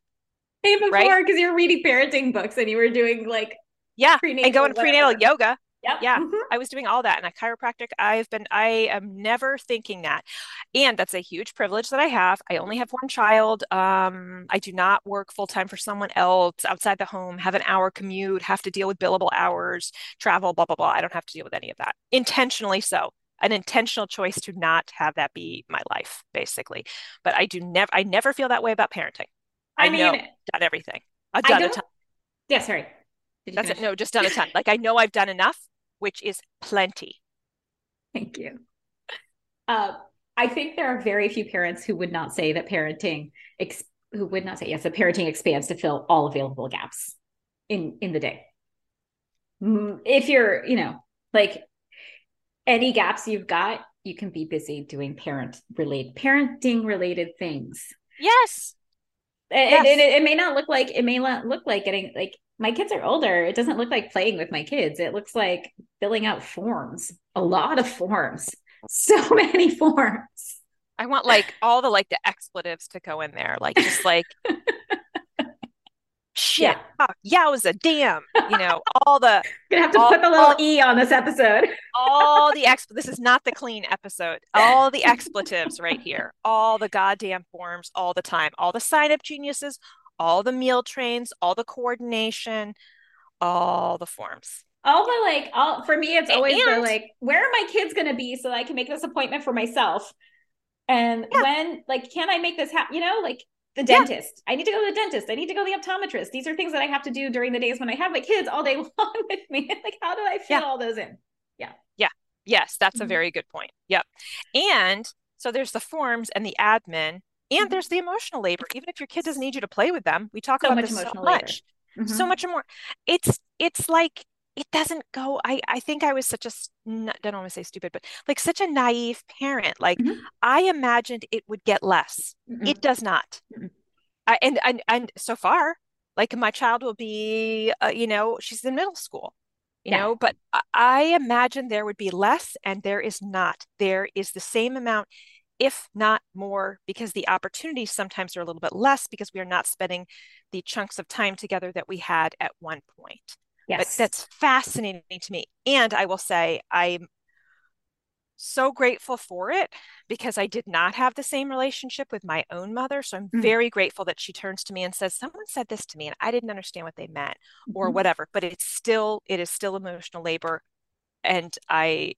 [0.62, 1.38] And before, because right?
[1.38, 3.56] you're reading parenting books and you were doing like
[3.96, 5.56] yeah, prenatal, and going to prenatal yoga.
[5.82, 5.98] Yep.
[6.02, 6.36] Yeah, mm-hmm.
[6.52, 7.88] I was doing all that and a chiropractic.
[7.98, 10.26] I've been, I am never thinking that.
[10.74, 12.42] And that's a huge privilege that I have.
[12.50, 13.64] I only have one child.
[13.70, 17.62] Um, I do not work full time for someone else outside the home, have an
[17.64, 20.90] hour commute, have to deal with billable hours, travel, blah, blah, blah.
[20.90, 24.52] I don't have to deal with any of that intentionally so an intentional choice to
[24.52, 26.84] not have that be my life, basically.
[27.24, 29.28] But I do never, I never feel that way about parenting.
[29.80, 30.12] I, I mean, know,
[30.52, 31.00] done everything.
[31.32, 31.84] I've done a ton.
[32.48, 32.86] Yeah, sorry.
[33.46, 33.78] That's finish?
[33.78, 33.82] it.
[33.82, 34.48] No, just done a ton.
[34.54, 35.58] like I know I've done enough,
[35.98, 37.16] which is plenty.
[38.12, 38.58] Thank you.
[39.68, 39.92] Uh,
[40.36, 44.26] I think there are very few parents who would not say that parenting, ex- who
[44.26, 47.14] would not say yes, that parenting expands to fill all available gaps
[47.68, 48.46] in in the day.
[49.60, 51.62] If you're, you know, like
[52.66, 57.86] any gaps you've got, you can be busy doing parent related parenting related things.
[58.18, 58.74] Yes.
[59.50, 59.86] And, yes.
[59.86, 62.92] it, it, may not look like it may not look like getting like my kids
[62.92, 63.44] are older.
[63.44, 65.00] It doesn't look like playing with my kids.
[65.00, 68.48] It looks like filling out forms, a lot of forms,
[68.88, 70.60] so many forms.
[70.98, 74.26] I want like all the like the expletives to go in there, like just like
[76.40, 76.78] shit, yeah.
[76.98, 79.42] oh, yowza, damn, you know, all the.
[79.70, 81.68] Gonna have to all, put the little all, E on this episode.
[81.94, 82.86] all the ex.
[82.90, 84.40] This is not the clean episode.
[84.54, 86.32] All the expletives right here.
[86.44, 88.50] All the goddamn forms, all the time.
[88.58, 89.78] All the sign up geniuses,
[90.18, 92.74] all the meal trains, all the coordination,
[93.40, 94.64] all the forms.
[94.82, 97.92] All the like, all for me, it's always and, the like, where are my kids
[97.92, 100.12] gonna be so I can make this appointment for myself?
[100.88, 101.42] And yeah.
[101.42, 102.96] when, like, can I make this happen?
[102.96, 103.44] You know, like
[103.76, 104.42] the dentist.
[104.46, 104.52] Yeah.
[104.52, 105.30] I need to go to the dentist.
[105.30, 106.30] I need to go to the optometrist.
[106.30, 108.20] These are things that I have to do during the days when I have my
[108.20, 109.70] kids all day long with me.
[109.84, 110.60] like, how do I fit yeah.
[110.60, 111.18] all those in?
[111.58, 111.72] Yeah.
[111.96, 112.08] Yeah.
[112.44, 113.04] Yes, that's mm-hmm.
[113.04, 113.70] a very good point.
[113.88, 114.04] Yep.
[114.54, 115.06] And
[115.36, 117.68] so there's the forms and the admin, and mm-hmm.
[117.68, 118.66] there's the emotional labor.
[118.74, 120.82] Even if your kid doesn't need you to play with them, we talk so about
[120.82, 121.62] this so much.
[121.98, 122.06] Mm-hmm.
[122.06, 122.64] So much more.
[123.06, 124.24] It's it's like
[124.56, 126.50] it doesn't go i i think i was such a
[126.86, 130.18] I don't want to say stupid but like such a naive parent like mm-hmm.
[130.42, 132.66] i imagined it would get less mm-hmm.
[132.66, 133.40] it does not.
[134.26, 135.76] I, and and and so far
[136.16, 139.34] like my child will be uh, you know she's in middle school
[139.84, 140.00] you yeah.
[140.00, 144.32] know but I, I imagine there would be less and there is not there is
[144.32, 145.08] the same amount
[145.58, 149.44] if not more because the opportunities sometimes are a little bit less because we are
[149.44, 150.06] not spending
[150.52, 153.36] the chunks of time together that we had at one point
[153.70, 153.96] Yes.
[153.96, 155.44] But that's fascinating to me.
[155.64, 157.06] And I will say, I'm
[158.36, 159.72] so grateful for it
[160.08, 163.00] because I did not have the same relationship with my own mother.
[163.00, 163.40] So I'm mm-hmm.
[163.40, 166.16] very grateful that she turns to me and says, Someone said this to me and
[166.20, 167.36] I didn't understand what they meant
[167.68, 167.76] mm-hmm.
[167.76, 168.26] or whatever.
[168.32, 170.62] But it's still, it is still emotional labor.
[171.22, 172.14] And I,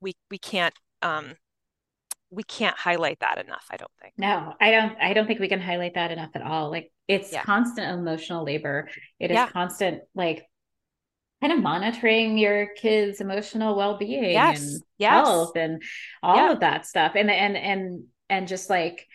[0.00, 1.34] we, we can't, um,
[2.30, 5.46] we can't highlight that enough i don't think no i don't i don't think we
[5.46, 7.42] can highlight that enough at all like it's yeah.
[7.44, 8.88] constant emotional labor
[9.20, 9.46] it is yeah.
[9.50, 10.44] constant like
[11.44, 14.62] kind of monitoring your kids emotional well-being yes.
[14.62, 15.12] and yes.
[15.12, 15.82] health and
[16.22, 16.52] all yeah.
[16.52, 19.06] of that stuff and and and and just like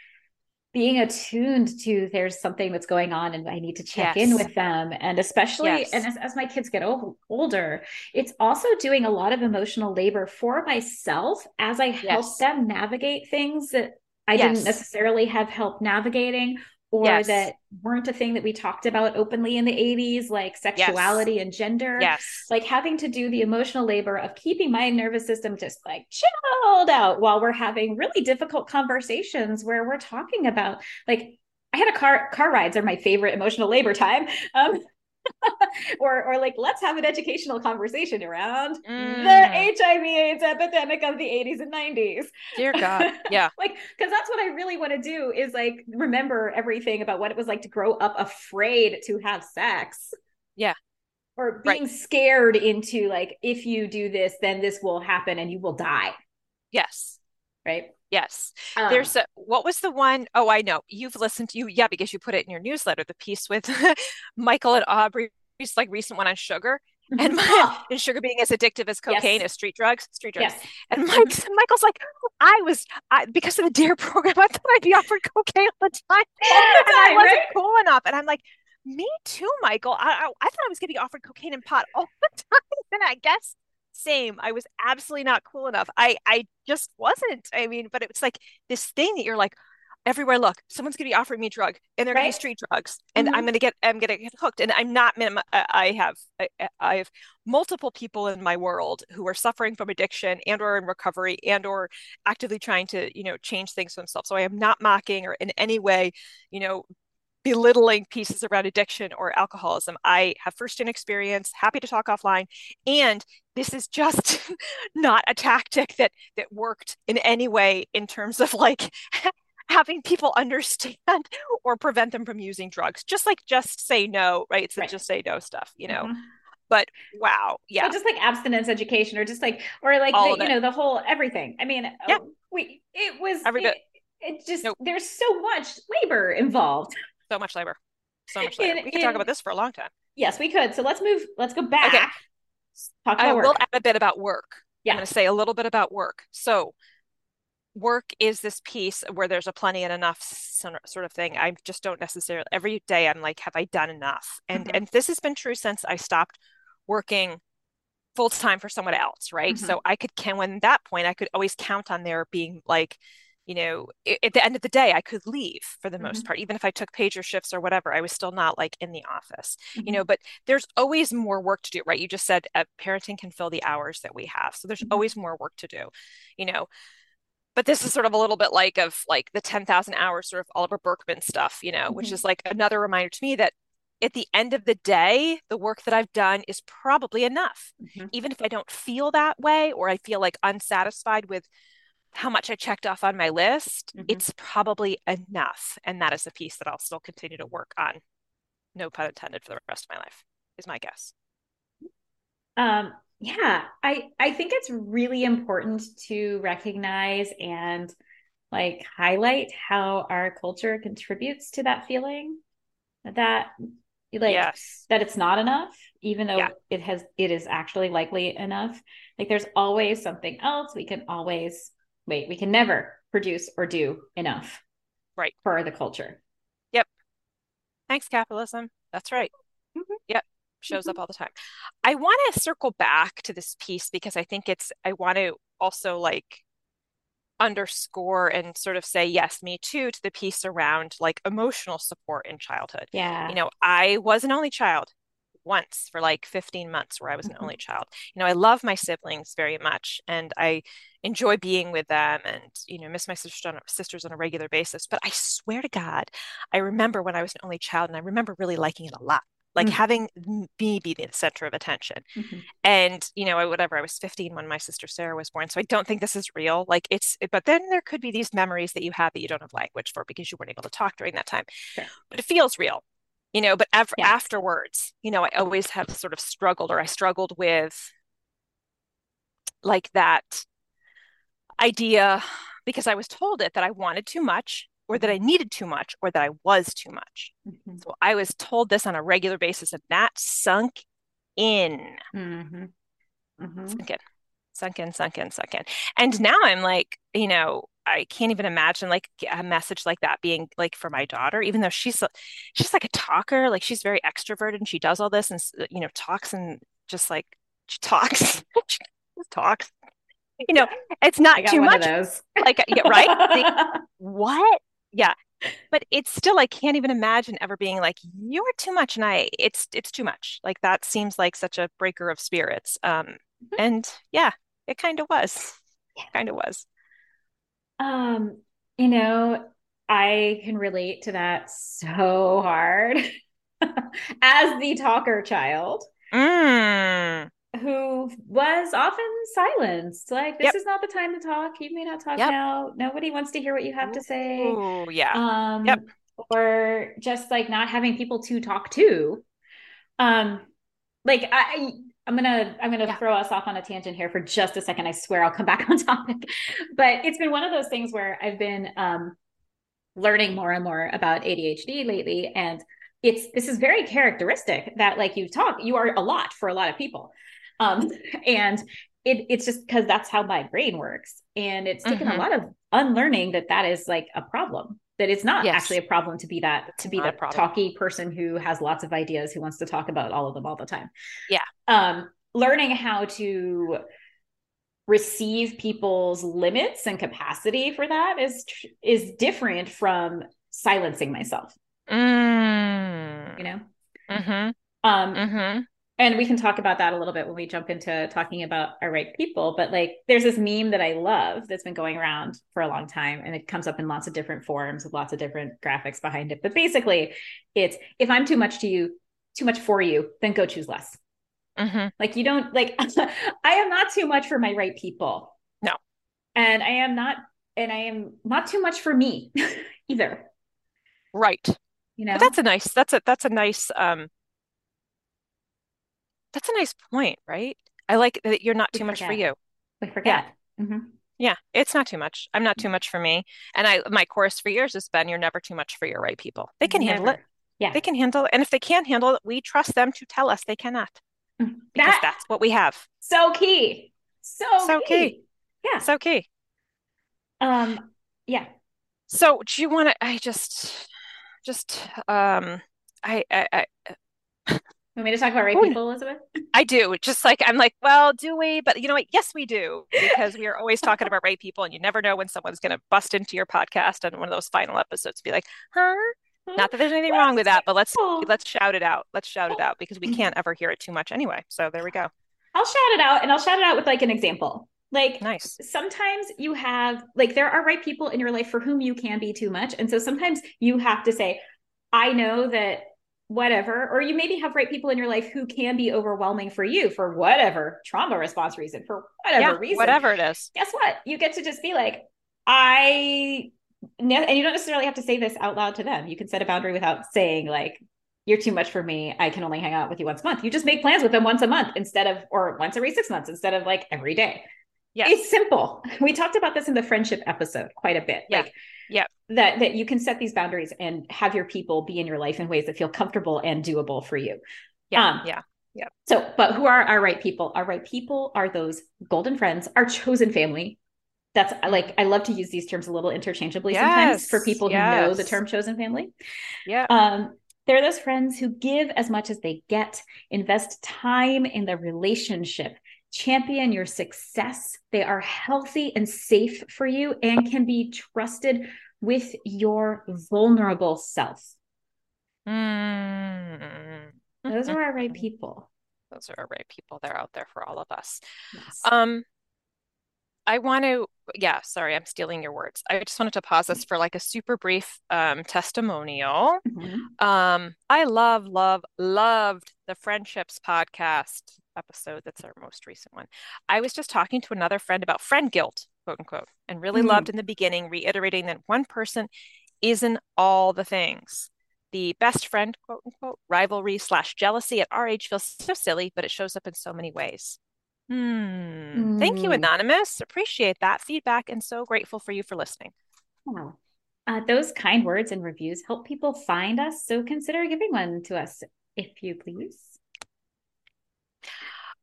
[0.72, 4.30] being attuned to there's something that's going on and I need to check yes.
[4.30, 4.94] in with them.
[5.00, 5.90] And especially, yes.
[5.94, 7.82] and as, as, my kids get old, older,
[8.14, 12.02] it's also doing a lot of emotional labor for myself as I yes.
[12.02, 13.94] help them navigate things that
[14.28, 16.60] I didn't necessarily have help navigating
[16.92, 17.28] or yes.
[17.28, 21.44] that weren't a thing that we talked about openly in the 80s like sexuality yes.
[21.44, 25.56] and gender yes like having to do the emotional labor of keeping my nervous system
[25.58, 31.40] just like chilled out while we're having really difficult conversations where we're talking about like
[31.72, 34.28] I had a car car rides are my favorite emotional labor time.
[34.56, 34.80] Um,
[36.00, 39.24] or or like let's have an educational conversation around mm.
[39.24, 42.26] the HIV AIDS epidemic of the 80s and 90s.
[42.56, 43.14] Dear God.
[43.32, 43.50] Yeah.
[43.58, 47.32] like cuz that's what I really want to do is like remember everything about what
[47.32, 50.14] it was like to grow up afraid to have sex.
[50.56, 50.74] Yeah.
[51.38, 51.92] Or being right.
[51.92, 56.14] scared into like if you do this then this will happen and you will die.
[56.72, 57.20] Yes.
[57.66, 57.92] Right?
[58.12, 58.54] Yes.
[58.76, 60.28] Um, There's a, what was the one?
[60.34, 60.82] Oh, I know.
[60.88, 61.68] You've listened to you.
[61.68, 63.70] Yeah, because you put it in your newsletter, the piece with
[64.38, 65.32] Michael and Aubrey,
[65.78, 66.80] like recent one on sugar.
[67.12, 67.26] Mm-hmm.
[67.26, 69.46] And, my, and sugar being as addictive as cocaine, yes.
[69.46, 70.54] as street drugs, street drugs.
[70.54, 70.68] Yes.
[70.92, 71.56] And Mike, mm-hmm.
[71.56, 71.98] Michael's like,
[72.40, 75.90] I was, I, because of the DARE program, I thought I'd be offered cocaine all
[75.90, 76.24] the time.
[76.52, 77.48] All the time and I wasn't right?
[77.56, 78.02] cool enough.
[78.06, 78.42] And I'm like,
[78.86, 79.94] me too, Michael.
[79.94, 82.44] I, I, I thought I was going to be offered cocaine and pot all the
[82.52, 82.62] time.
[82.92, 83.56] And I guess
[84.00, 84.36] same.
[84.40, 85.90] I was absolutely not cool enough.
[85.98, 87.48] I I just wasn't.
[87.54, 89.56] I mean, but it was like this thing that you're like,
[90.06, 92.22] everywhere look, someone's gonna be offering me a drug, and they're right.
[92.22, 93.36] gonna be street drugs, and mm-hmm.
[93.36, 94.62] I'm gonna get I'm gonna get hooked.
[94.62, 95.14] And I'm not.
[95.54, 96.48] I have I,
[96.80, 97.12] I have
[97.46, 101.66] multiple people in my world who are suffering from addiction and or in recovery and
[101.66, 101.90] or
[102.26, 104.30] actively trying to you know change things for themselves.
[104.30, 106.12] So I am not mocking or in any way,
[106.52, 106.86] you know,
[107.44, 109.98] belittling pieces around addiction or alcoholism.
[110.04, 112.46] I have firsthand experience, happy to talk offline.
[112.86, 113.24] And
[113.56, 114.52] this is just
[114.96, 118.94] not a tactic that that worked in any way in terms of like
[119.70, 120.98] having people understand
[121.64, 123.04] or prevent them from using drugs.
[123.04, 124.64] Just like just say no, right?
[124.64, 124.90] It's right.
[124.90, 126.04] just say no stuff, you know.
[126.04, 126.20] Mm-hmm.
[126.70, 127.90] But wow, yeah.
[127.90, 131.58] just like abstinence education or just like or like the, you know the whole everything.
[131.60, 132.20] I mean, yeah.
[132.52, 133.66] we it was Every.
[133.66, 133.78] It,
[134.22, 134.78] it just nope.
[134.80, 136.94] there's so much labor involved
[137.32, 137.76] so much labor
[138.28, 140.40] so much labor in, we could in, talk about this for a long time yes
[140.40, 142.06] we could so let's move let's go back okay.
[143.06, 143.46] talk i work.
[143.46, 144.94] will add a bit about work yeah.
[144.94, 146.74] i'm going to say a little bit about work so
[147.76, 150.22] work is this piece where there's a plenty and enough
[150.86, 154.42] sort of thing i just don't necessarily every day i'm like have i done enough
[154.50, 154.76] and mm-hmm.
[154.76, 156.38] and this has been true since i stopped
[156.88, 157.40] working
[158.16, 159.66] full time for someone else right mm-hmm.
[159.66, 162.98] so i could can when that point i could always count on there being like
[163.50, 163.88] you know,
[164.22, 166.06] at the end of the day, I could leave for the mm-hmm.
[166.06, 167.92] most part, even if I took pager shifts or whatever.
[167.92, 169.88] I was still not like in the office, mm-hmm.
[169.88, 170.06] you know.
[170.06, 172.00] But there's always more work to do, right?
[172.00, 174.94] You just said uh, parenting can fill the hours that we have, so there's mm-hmm.
[174.94, 175.90] always more work to do,
[176.38, 176.68] you know.
[177.56, 180.30] But this is sort of a little bit like of like the ten thousand hours
[180.30, 182.14] sort of Oliver Burkeman stuff, you know, which mm-hmm.
[182.14, 183.54] is like another reminder to me that
[184.00, 187.74] at the end of the day, the work that I've done is probably enough.
[187.82, 188.10] Mm-hmm.
[188.12, 191.48] Even if I don't feel that way or I feel like unsatisfied with
[192.14, 194.06] how much I checked off on my list, mm-hmm.
[194.08, 195.78] it's probably enough.
[195.84, 197.94] And that is the piece that I'll still continue to work on.
[198.76, 200.24] No pun intended for the rest of my life,
[200.58, 201.14] is my guess.
[202.58, 207.94] Um, yeah, I I think it's really important to recognize and
[208.52, 212.38] like highlight how our culture contributes to that feeling
[213.06, 213.48] that
[214.14, 214.86] like yes.
[214.90, 216.50] that it's not enough even though yeah.
[216.70, 218.82] it has it is actually likely enough
[219.20, 221.72] like there's always something else we can always
[222.10, 224.62] wait, we can never produce or do enough
[225.16, 226.22] right for the culture.
[226.74, 226.88] Yep.
[227.88, 228.70] Thanks, capitalism.
[228.92, 229.32] That's right.
[229.78, 229.94] Mm-hmm.
[230.08, 230.26] Yep.
[230.62, 230.90] Shows mm-hmm.
[230.92, 231.30] up all the time.
[231.84, 235.36] I want to circle back to this piece because I think it's, I want to
[235.60, 236.44] also like
[237.40, 242.28] underscore and sort of say, yes, me too, to the piece around like emotional support
[242.28, 242.88] in childhood.
[242.92, 243.30] Yeah.
[243.30, 244.90] You know, I was an only child
[245.44, 247.44] once for like 15 months where I was an mm-hmm.
[247.44, 247.86] only child.
[248.14, 250.64] You know, I love my siblings very much and I
[251.04, 254.50] enjoy being with them and, you know, miss my sisters on, sisters on a regular
[254.50, 254.88] basis.
[254.88, 256.06] But I swear to God,
[256.54, 259.04] I remember when I was an only child and I remember really liking it a
[259.04, 259.24] lot.
[259.56, 259.76] Like mm-hmm.
[259.76, 260.10] having
[260.60, 262.04] me be the center of attention.
[262.16, 262.38] Mm-hmm.
[262.64, 265.50] And, you know, whatever, I was 15 when my sister Sarah was born.
[265.50, 266.66] So I don't think this is real.
[266.68, 269.42] Like it's, but then there could be these memories that you have that you don't
[269.42, 271.46] have language for because you weren't able to talk during that time.
[271.48, 271.86] Sure.
[272.12, 272.84] But it feels real
[273.34, 276.86] you know but af- afterwards you know i always have sort of struggled or i
[276.86, 277.92] struggled with
[279.64, 280.46] like that
[281.62, 282.24] idea
[282.66, 285.26] because i was told it that i wanted too much or that i mm-hmm.
[285.26, 287.78] needed too much or that i was too much mm-hmm.
[287.84, 290.84] so i was told this on a regular basis and that sunk
[291.36, 291.80] in
[292.16, 292.66] mm-hmm.
[293.42, 293.68] Mm-hmm.
[293.68, 293.98] sunk in
[294.54, 295.64] sunk in sunk in sunk in
[295.98, 300.22] and now i'm like you know I can't even imagine like a message like that
[300.22, 302.04] being like for my daughter, even though she's
[302.54, 305.80] she's like a talker, like she's very extroverted and she does all this and you
[305.80, 307.26] know talks and just like
[307.68, 308.80] she talks, she
[309.30, 309.72] talks.
[310.48, 310.68] You know,
[311.02, 311.86] it's not too much.
[312.40, 313.80] Like yeah, right?
[313.98, 314.62] what?
[314.92, 315.14] Yeah,
[315.72, 319.30] but it's still I can't even imagine ever being like you're too much and I
[319.38, 320.40] it's it's too much.
[320.44, 322.78] Like that seems like such a breaker of spirits.
[322.84, 323.56] Um, mm-hmm.
[323.58, 324.32] and yeah,
[324.68, 325.54] it kind of was.
[325.98, 326.04] Yeah.
[326.14, 326.66] Kind of was.
[327.80, 328.42] Um,
[328.78, 329.46] you know,
[329.88, 332.98] I can relate to that so hard
[334.22, 335.84] as the talker child.
[336.14, 337.30] Mm.
[337.60, 340.12] Who was often silenced.
[340.12, 340.56] Like, this yep.
[340.56, 341.54] is not the time to talk.
[341.60, 342.30] You may not talk yep.
[342.30, 342.74] now.
[342.76, 344.42] Nobody wants to hear what you have to say.
[344.44, 345.12] Oh, yeah.
[345.14, 345.80] Um, yep.
[346.30, 349.24] Or just like not having people to talk to.
[349.98, 350.42] Um,
[351.06, 351.72] like I
[352.10, 352.96] I'm gonna I'm gonna yeah.
[352.96, 354.88] throw us off on a tangent here for just a second.
[354.88, 356.18] I swear I'll come back on topic.
[356.76, 359.16] But it's been one of those things where I've been um,
[359.96, 362.64] learning more and more about ADHD lately, and
[363.04, 366.54] it's this is very characteristic that like you talk you are a lot for a
[366.56, 367.12] lot of people,
[367.60, 367.92] um,
[368.26, 368.58] and
[369.06, 372.20] it, it's just because that's how my brain works, and it's taken mm-hmm.
[372.20, 375.56] a lot of unlearning that that is like a problem that it's not yes.
[375.56, 378.94] actually a problem to be that to be the talky person who has lots of
[378.94, 380.90] ideas who wants to talk about all of them all the time
[381.30, 383.80] yeah um learning how to
[384.88, 388.46] receive people's limits and capacity for that is
[388.84, 391.54] is different from silencing myself
[391.90, 393.38] mm.
[393.38, 393.60] you know
[394.10, 394.50] mm-hmm.
[394.84, 395.60] um mm-hmm
[396.00, 398.70] and we can talk about that a little bit when we jump into talking about
[398.82, 402.36] our right people but like there's this meme that i love that's been going around
[402.54, 405.14] for a long time and it comes up in lots of different forms with lots
[405.14, 406.42] of different graphics behind it.
[406.42, 407.14] But basically
[407.54, 408.98] it's if i'm too much to you
[409.38, 410.98] too much for you then go choose less.
[411.58, 411.88] Mm-hmm.
[412.00, 415.36] like you don't like i am not too much for my right people.
[415.62, 415.74] No.
[416.36, 417.18] And i am not
[417.58, 419.32] and i am not too much for me
[419.90, 420.26] either.
[421.14, 421.46] Right.
[421.98, 422.14] You know?
[422.14, 424.08] but that's a nice that's a that's a nice um
[426.34, 427.58] that's a nice point, right?
[427.88, 429.02] I like that you're not we too forget.
[429.02, 429.34] much for you.
[429.82, 430.26] We forget.
[430.58, 430.64] Yeah.
[430.64, 430.78] Mm-hmm.
[431.18, 432.28] yeah, it's not too much.
[432.34, 433.24] I'm not too much for me.
[433.56, 436.18] And I my course for years has been you're never too much for your right
[436.18, 436.50] people.
[436.60, 436.96] They can never.
[436.96, 437.20] handle it.
[437.60, 437.72] Yeah.
[437.74, 438.30] They can handle it.
[438.34, 440.90] And if they can't handle it, we trust them to tell us they cannot.
[441.42, 441.54] Mm-hmm.
[441.74, 442.88] Because that, that's what we have.
[443.00, 443.94] So key.
[444.22, 445.10] So, so key.
[445.10, 445.24] key.
[445.64, 445.80] Yeah.
[445.80, 446.30] So key.
[447.42, 447.92] Um,
[448.28, 448.46] yeah.
[449.08, 450.88] So do you want to I just
[451.46, 452.62] just um
[453.04, 453.66] I I,
[454.48, 454.60] I
[454.96, 456.18] want me to talk about right oh, people, Elizabeth?
[456.54, 456.96] I do.
[457.02, 458.62] Just like I'm like, well, do we?
[458.62, 459.06] But you know what?
[459.14, 462.16] Yes, we do, because we are always talking about right people, and you never know
[462.16, 465.32] when someone's going to bust into your podcast on one of those final episodes be
[465.32, 465.96] like, huh?
[466.58, 467.96] Not that there's anything wrong with that, but let's
[468.28, 469.06] let's shout it out.
[469.14, 471.44] Let's shout it out because we can't ever hear it too much anyway.
[471.50, 472.08] So there we go.
[472.56, 474.68] I'll shout it out, and I'll shout it out with like an example.
[474.92, 475.58] Like nice.
[475.62, 479.20] Sometimes you have like there are right people in your life for whom you can
[479.20, 481.40] be too much, and so sometimes you have to say,
[481.94, 482.80] I know that
[483.30, 486.64] whatever or you maybe have right people in your life who can be overwhelming for
[486.64, 489.78] you for whatever trauma response reason for whatever yeah, reason.
[489.78, 490.50] whatever it is.
[490.56, 490.98] Guess what?
[491.06, 492.04] You get to just be like
[492.48, 493.52] i
[494.00, 496.08] and you don't necessarily have to say this out loud to them.
[496.08, 497.80] You can set a boundary without saying like
[498.26, 499.16] you're too much for me.
[499.18, 500.44] I can only hang out with you once a month.
[500.44, 503.10] You just make plans with them once a month instead of or once every six
[503.10, 504.44] months instead of like every day
[504.94, 505.84] yeah it's simple.
[506.02, 508.24] We talked about this in the friendship episode quite a bit.
[508.30, 508.42] Yeah.
[508.42, 508.54] like
[508.90, 509.06] yeah.
[509.30, 512.40] that that you can set these boundaries and have your people be in your life
[512.40, 514.40] in ways that feel comfortable and doable for you.
[514.90, 515.08] Yeah.
[515.08, 515.42] Um, yeah.
[515.76, 515.88] Yeah.
[516.08, 517.52] so but who are our right people?
[517.56, 520.80] Our right people are those golden friends our chosen family.
[521.36, 524.68] That's like i love to use these terms a little interchangeably yes, sometimes for people
[524.68, 526.12] who know the term chosen family.
[526.66, 526.88] Yeah.
[526.90, 527.36] Um
[527.68, 532.76] they're those friends who give as much as they get invest time in the relationship
[533.12, 534.78] champion your success.
[534.92, 538.68] They are healthy and safe for you and can be trusted
[539.02, 541.54] with your vulnerable self.
[542.48, 544.52] Mm-hmm.
[544.52, 545.70] Those are our right people.
[546.12, 547.00] Those are our right people.
[547.02, 548.20] They're out there for all of us.
[548.54, 548.82] Yes.
[548.84, 549.24] Um,
[550.48, 552.82] I want to, yeah, sorry, I'm stealing your words.
[552.90, 556.58] I just wanted to pause this for like a super brief um, testimonial.
[556.68, 557.24] Mm-hmm.
[557.24, 561.44] Um, I love, love, loved the Friendships podcast
[561.80, 562.22] episode.
[562.24, 563.26] That's our most recent one.
[563.68, 567.10] I was just talking to another friend about friend guilt, quote unquote, and really mm-hmm.
[567.10, 569.28] loved in the beginning, reiterating that one person
[569.82, 571.50] isn't all the things.
[571.92, 576.24] The best friend, quote unquote, rivalry slash jealousy at our age feels so silly, but
[576.24, 577.58] it shows up in so many ways.
[578.10, 578.50] Hmm.
[578.96, 579.20] Mm.
[579.20, 579.56] Thank you, mm.
[579.56, 580.22] Anonymous.
[580.22, 582.92] Appreciate that feedback and so grateful for you for listening.
[583.48, 583.74] Oh.
[584.28, 587.06] Uh, those kind words and reviews help people find us.
[587.06, 588.62] So consider giving one to us,
[588.96, 589.89] if you please.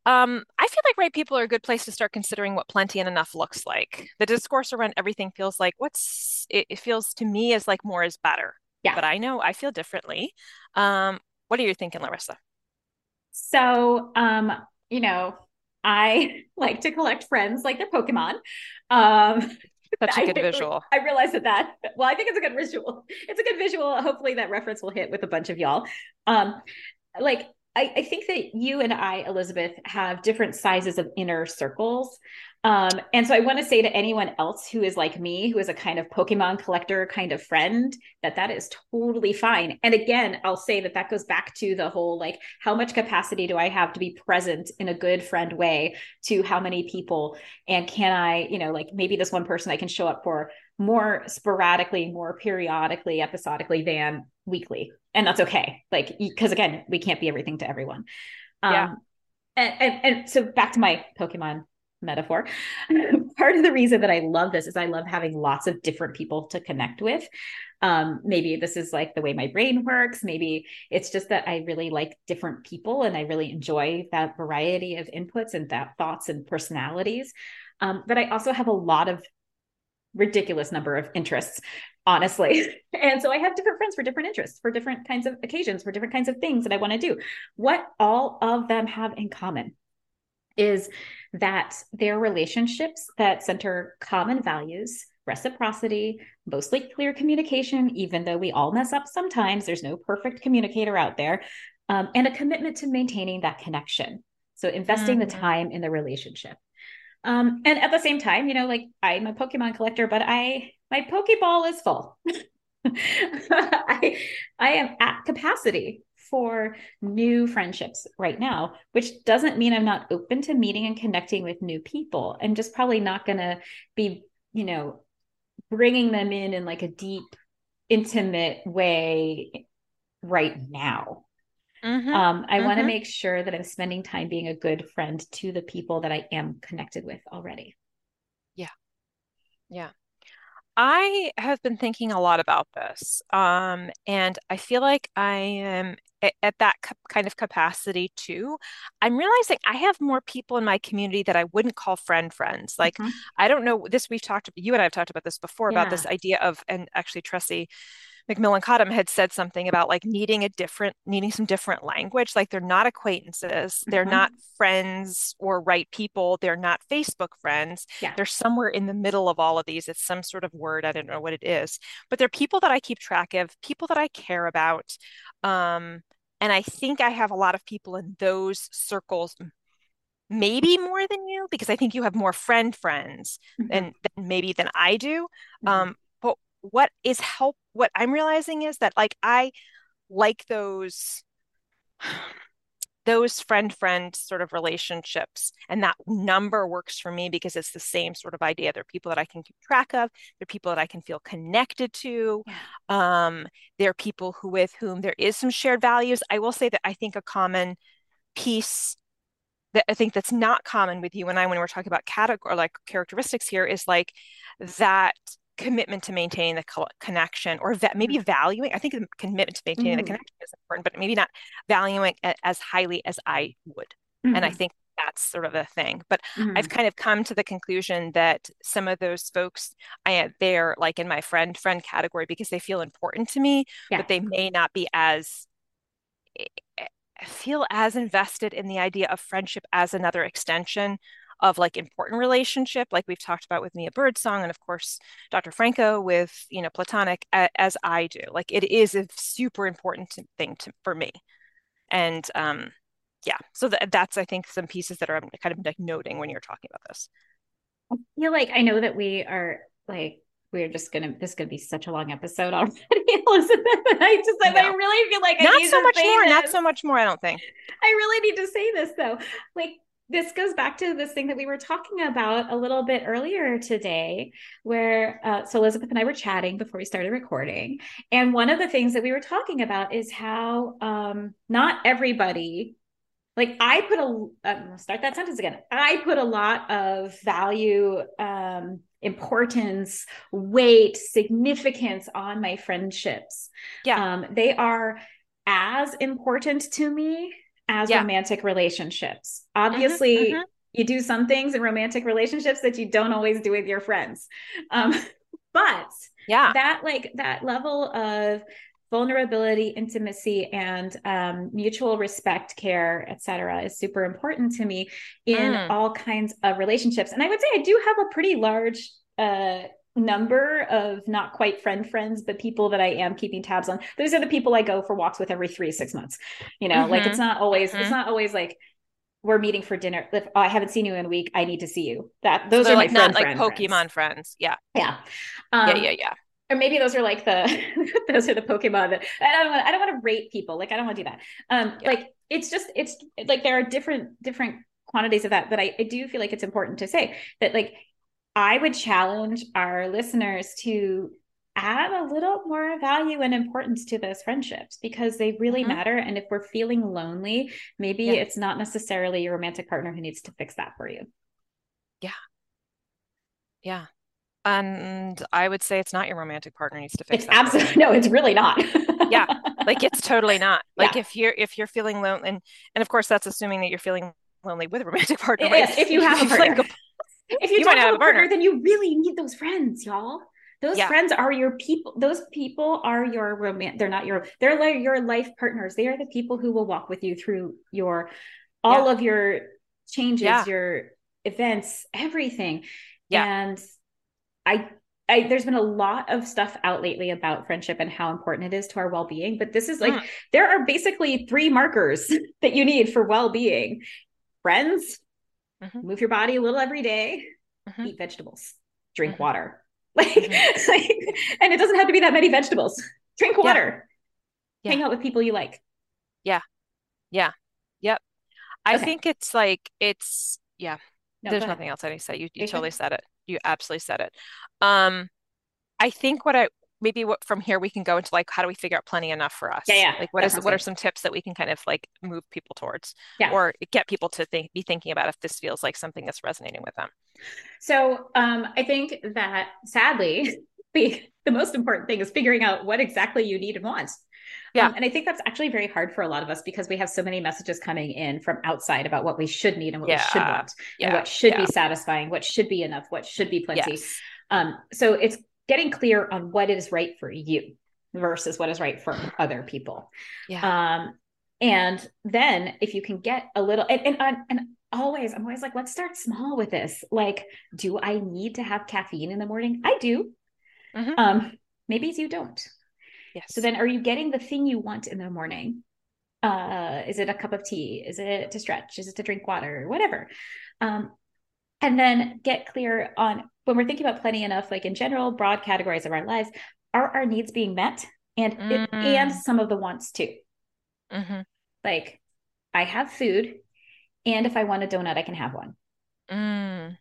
[0.07, 3.01] Um, I feel like right people are a good place to start considering what plenty
[3.01, 4.09] and enough looks like.
[4.21, 8.05] The discourse around everything feels like what's it, it feels to me as like more
[8.05, 8.55] is better.
[8.85, 8.95] Yeah.
[8.95, 10.33] But I know I feel differently.
[10.75, 12.39] Um, what are you thinking, Larissa?
[13.33, 14.53] So, um,
[14.91, 15.35] you know,
[15.83, 18.35] I like to collect friends like they're Pokemon.
[18.89, 19.41] Um,
[20.01, 20.83] Such a good I, visual.
[20.93, 23.05] I realize that that, well, I think it's a good visual.
[23.29, 24.01] It's a good visual.
[24.03, 25.87] Hopefully that reference will hit with a bunch of y'all.
[26.27, 26.61] Um,
[27.19, 27.47] like
[27.77, 32.19] I, I, think that you and I, Elizabeth, have different sizes of inner circles.
[32.65, 35.59] Um, and so I want to say to anyone else who is like me, who
[35.59, 39.79] is a kind of Pokemon collector kind of friend, that that is totally fine.
[39.85, 43.47] And again, I'll say that that goes back to the whole like, how much capacity
[43.47, 47.37] do I have to be present in a good friend way to how many people?
[47.69, 50.51] And can I, you know, like maybe this one person I can show up for
[50.79, 54.93] more sporadically, more periodically, episodically than weekly.
[55.17, 55.83] And that's okay.
[55.91, 58.05] Like, because again, we can't be everything to everyone.
[58.63, 58.95] Um, yeah.
[59.57, 61.65] And, and, and so back to my Pokemon
[62.03, 62.47] metaphor.
[63.39, 66.15] Part of the reason that I love this is I love having lots of different
[66.15, 67.27] people to connect with.
[67.81, 70.23] Um, maybe this is like the way my brain works.
[70.23, 74.97] Maybe it's just that I really like different people and I really enjoy that variety
[74.97, 77.33] of inputs and that thoughts and personalities.
[77.81, 79.25] Um, but I also have a lot of
[80.15, 81.61] ridiculous number of interests
[82.07, 82.69] honestly.
[82.99, 85.93] And so i have different friends for different interests for different kinds of occasions for
[85.93, 87.19] different kinds of things that i want to do.
[87.57, 89.75] What all of them have in common
[90.57, 90.89] is
[91.35, 98.73] that they're relationships that center common values reciprocity mostly clear communication even though we all
[98.73, 101.43] mess up sometimes there's no perfect communicator out there
[101.89, 104.23] um, and a commitment to maintaining that connection.
[104.55, 105.29] So investing mm-hmm.
[105.29, 106.57] the time in the relationship
[107.27, 110.71] um, and at the same time, you know, like I'm a Pokemon collector, but I
[110.91, 112.17] my Pokeball is full.
[112.87, 114.19] I
[114.59, 120.43] I am at capacity for new friendships right now, which doesn't mean I'm not open
[120.43, 122.37] to meeting and connecting with new people.
[122.41, 123.59] I'm just probably not going to
[123.95, 124.23] be,
[124.53, 125.03] you know,
[125.71, 127.37] bringing them in in like a deep,
[127.89, 129.67] intimate way
[130.23, 131.26] right now.
[131.85, 132.13] Mm-hmm.
[132.13, 132.67] Um, I mm-hmm.
[132.67, 136.01] want to make sure that I'm spending time being a good friend to the people
[136.01, 137.77] that I am connected with already.
[138.55, 138.69] Yeah.
[139.69, 139.91] Yeah.
[140.77, 143.23] I have been thinking a lot about this.
[143.33, 146.75] Um, and I feel like I am at, at that
[147.09, 148.59] kind of capacity too.
[149.01, 152.77] I'm realizing I have more people in my community that I wouldn't call friend friends.
[152.79, 153.09] Like, mm-hmm.
[153.39, 155.73] I don't know, this we've talked, about you and I have talked about this before
[155.73, 155.81] yeah.
[155.81, 157.69] about this idea of, and actually, Tressie
[158.31, 162.35] McMillan Cottom had said something about like needing a different, needing some different language.
[162.35, 164.11] Like they're not acquaintances, they're mm-hmm.
[164.11, 167.87] not friends or right people, they're not Facebook friends.
[168.01, 168.15] Yeah.
[168.17, 169.89] They're somewhere in the middle of all of these.
[169.89, 171.79] It's some sort of word, I don't know what it is,
[172.11, 174.97] but they're people that I keep track of, people that I care about.
[175.43, 176.01] Um,
[176.41, 179.37] and I think I have a lot of people in those circles
[180.29, 183.73] maybe more than you because I think you have more friend friends mm-hmm.
[183.73, 185.29] than, than, maybe than I do.
[185.65, 185.69] Mm-hmm.
[185.69, 185.97] Um,
[186.71, 189.51] what is help what i'm realizing is that like i
[190.09, 191.23] like those
[193.07, 197.81] those friend friend sort of relationships and that number works for me because it's the
[197.81, 200.79] same sort of idea they're people that i can keep track of they're people that
[200.79, 203.27] i can feel connected to yeah.
[203.27, 203.47] um,
[203.79, 206.93] they're people who with whom there is some shared values i will say that i
[206.93, 207.77] think a common
[208.35, 208.97] piece
[209.73, 212.57] that i think that's not common with you and i when we're talking about category
[212.57, 214.13] like characteristics here is like
[214.79, 215.15] that
[215.57, 218.25] commitment to maintaining the co- connection or va- maybe mm-hmm.
[218.25, 219.99] valuing i think the commitment to maintaining mm-hmm.
[219.99, 221.29] the connection is important but maybe not
[221.69, 223.95] valuing it as highly as i would
[224.25, 224.35] mm-hmm.
[224.35, 224.57] and i mm-hmm.
[224.57, 226.61] think that's sort of a thing but i've mm-hmm.
[226.69, 229.75] kind of come to the conclusion that some of those folks
[230.07, 233.99] i they're like in my friend friend category because they feel important to me yeah.
[233.99, 235.47] but they may not be as
[236.39, 236.45] eh,
[236.79, 236.87] eh,
[237.25, 240.99] feel as invested in the idea of friendship as another extension
[241.41, 244.99] of like important relationship, like we've talked about with Mia Birdsong, and of course
[245.31, 245.51] Dr.
[245.51, 248.21] Franco with you know Platonic, as I do.
[248.31, 251.11] Like it is a super important thing to, for me,
[251.91, 252.71] and um,
[253.27, 256.31] yeah, so th- that's I think some pieces that are kind of like noting when
[256.31, 257.09] you're talking about this.
[257.93, 260.21] I feel like I know that we are like
[260.53, 263.67] we're just gonna this is gonna be such a long episode already elizabeth
[264.01, 266.31] i just I, I really feel like not so much more this.
[266.31, 267.41] not so much more i don't think
[267.83, 269.19] i really need to say this though
[269.55, 269.73] like
[270.09, 273.59] this goes back to this thing that we were talking about a little bit earlier
[273.59, 274.33] today
[274.63, 277.79] where uh, so elizabeth and i were chatting before we started recording.
[278.13, 282.77] And one of the things that we were talking about is how um, not everybody
[283.37, 285.59] like i put a uh, start that sentence again.
[285.71, 293.51] I put a lot of value um, importance weight significance on my friendships.
[293.85, 294.15] Yeah.
[294.15, 294.99] Um, they are
[295.47, 297.33] as important to me
[297.69, 297.99] as yeah.
[297.99, 299.45] romantic relationships.
[299.57, 300.43] Mm-hmm, Obviously, mm-hmm, mm-hmm.
[300.73, 304.29] you do some things in romantic relationships that you don't always do with your friends.
[304.71, 304.95] Um,
[305.53, 305.91] but
[306.29, 308.43] yeah, that like that level of
[308.91, 314.89] vulnerability, intimacy, and um, mutual respect, care, etc., is super important to me
[315.25, 315.71] in mm.
[315.71, 317.13] all kinds of relationships.
[317.13, 319.63] And I would say I do have a pretty large uh,
[319.97, 323.81] number of not quite friend friends, but people that I am keeping tabs on.
[323.99, 326.19] Those are the people I go for walks with every three six months.
[326.61, 326.91] You know, mm-hmm.
[326.91, 327.27] like it's mm-hmm.
[327.27, 327.81] not always mm-hmm.
[327.81, 328.57] it's not always like
[329.23, 330.07] we're meeting for dinner.
[330.13, 332.11] If oh, I haven't seen you in a week, I need to see you.
[332.23, 333.93] That those so are like not like Pokemon friends.
[333.93, 334.37] friends.
[334.39, 334.99] Yeah, yeah,
[335.53, 336.13] um, yeah, yeah, yeah.
[336.49, 337.61] Or maybe those are like the
[338.09, 339.67] those are the Pokemon that I don't want.
[339.67, 340.59] I don't want to rate people.
[340.59, 341.21] Like I don't want to do that.
[341.51, 341.89] Um, yeah.
[341.89, 345.51] like it's just it's like there are different different quantities of that.
[345.51, 347.75] But I, I do feel like it's important to say that like
[348.37, 351.11] I would challenge our listeners to
[351.57, 355.73] add a little more value and importance to those friendships because they really mm-hmm.
[355.73, 355.97] matter.
[355.97, 358.13] And if we're feeling lonely, maybe yeah.
[358.13, 361.07] it's not necessarily your romantic partner who needs to fix that for you.
[362.03, 362.11] Yeah.
[363.63, 363.87] Yeah.
[364.45, 367.93] And I would say it's not your romantic partner needs to fix it's absolutely no,
[367.93, 368.63] it's really not.
[369.11, 369.27] yeah.
[369.67, 370.63] Like it's totally not.
[370.77, 371.01] Like yeah.
[371.01, 372.43] if you're if you're feeling lonely and
[372.75, 374.13] and of course that's assuming that you're feeling
[374.45, 375.47] lonely with a romantic partner.
[375.47, 375.79] Yes, right?
[375.79, 376.57] if you have a partner.
[376.57, 376.71] Like,
[377.29, 380.21] if you, you don't have a partner, then you really need those friends, y'all.
[380.63, 380.89] Those yeah.
[380.89, 381.95] friends are your people.
[381.99, 383.79] Those people are your romance.
[383.79, 384.27] They're not your.
[384.41, 385.75] They're like your life partners.
[385.75, 388.11] They are the people who will walk with you through your
[388.65, 388.93] all yeah.
[388.93, 389.41] of your
[389.89, 390.45] changes, yeah.
[390.47, 390.83] your
[391.25, 392.65] events, everything.
[393.09, 393.25] Yeah.
[393.25, 393.61] And
[394.47, 394.71] I
[395.09, 398.57] I, there's been a lot of stuff out lately about friendship and how important it
[398.57, 400.03] is to our well-being but this is like mm.
[400.33, 402.11] there are basically three markers
[402.43, 403.83] that you need for well-being
[404.43, 404.99] friends
[405.63, 405.87] mm-hmm.
[405.87, 407.25] move your body a little every day,
[407.69, 407.87] mm-hmm.
[407.87, 408.55] eat vegetables
[408.97, 409.23] drink mm-hmm.
[409.23, 409.63] water
[409.95, 410.71] like, mm-hmm.
[410.71, 410.91] like,
[411.41, 412.83] and it doesn't have to be that many vegetables.
[413.19, 413.89] Drink water.
[414.63, 414.73] Yeah.
[414.73, 415.63] Hang out with people you like.
[416.23, 416.41] Yeah.
[417.11, 417.31] Yeah.
[417.81, 418.03] Yep.
[418.67, 418.85] I okay.
[418.85, 420.77] think it's like it's yeah.
[421.23, 422.17] No, There's nothing else I need to say.
[422.19, 423.01] You you totally said it.
[423.27, 424.13] You absolutely said it.
[424.61, 425.09] Um
[425.81, 426.49] I think what I
[426.87, 429.11] maybe what from here we can go into like how do we figure out plenty
[429.11, 429.65] enough for us?
[429.67, 429.95] Yeah, yeah.
[429.99, 430.53] Like what is what good.
[430.53, 433.33] are some tips that we can kind of like move people towards, yeah.
[433.33, 436.63] or get people to think be thinking about if this feels like something that's resonating
[436.65, 436.89] with them.
[437.61, 440.39] So um, I think that sadly,
[440.75, 443.91] the the most important thing is figuring out what exactly you need and want.
[444.55, 444.69] Yeah.
[444.69, 446.77] Um, and I think that's actually very hard for a lot of us because we
[446.77, 449.91] have so many messages coming in from outside about what we should need and what
[449.91, 450.05] yeah.
[450.05, 450.87] we should want yeah.
[450.87, 451.41] and what should yeah.
[451.41, 453.73] be satisfying, what should be enough, what should be plenty.
[453.73, 454.01] Yes.
[454.31, 455.19] Um, so it's
[455.49, 457.57] getting clear on what is right for you
[457.95, 459.91] versus what is right for other people.
[460.29, 460.77] Yeah.
[460.77, 460.95] Um,
[461.41, 464.41] and then if you can get a little and, and and
[464.73, 466.83] always I'm always like, let's start small with this.
[466.91, 469.63] Like, do I need to have caffeine in the morning?
[469.65, 470.13] I do.
[470.75, 470.93] Mm-hmm.
[470.99, 471.33] Um,
[471.69, 472.41] maybe you don't.
[473.15, 473.27] Yes.
[473.29, 475.63] So then are you getting the thing you want in the morning?
[476.23, 477.85] Uh, is it a cup of tea?
[477.87, 478.79] Is it to stretch?
[478.79, 479.67] Is it to drink water?
[479.69, 480.09] Whatever.
[480.61, 480.91] Um,
[481.61, 485.43] and then get clear on when we're thinking about plenty enough, like in general, broad
[485.43, 486.29] categories of our lives,
[486.75, 487.87] are our needs being met
[488.17, 488.67] and mm.
[488.73, 490.15] and some of the wants too.
[490.93, 491.21] Mm-hmm.
[491.65, 492.01] Like,
[492.53, 493.37] I have food,
[494.05, 495.55] and if I want a donut, I can have one.
[496.11, 496.77] Mm.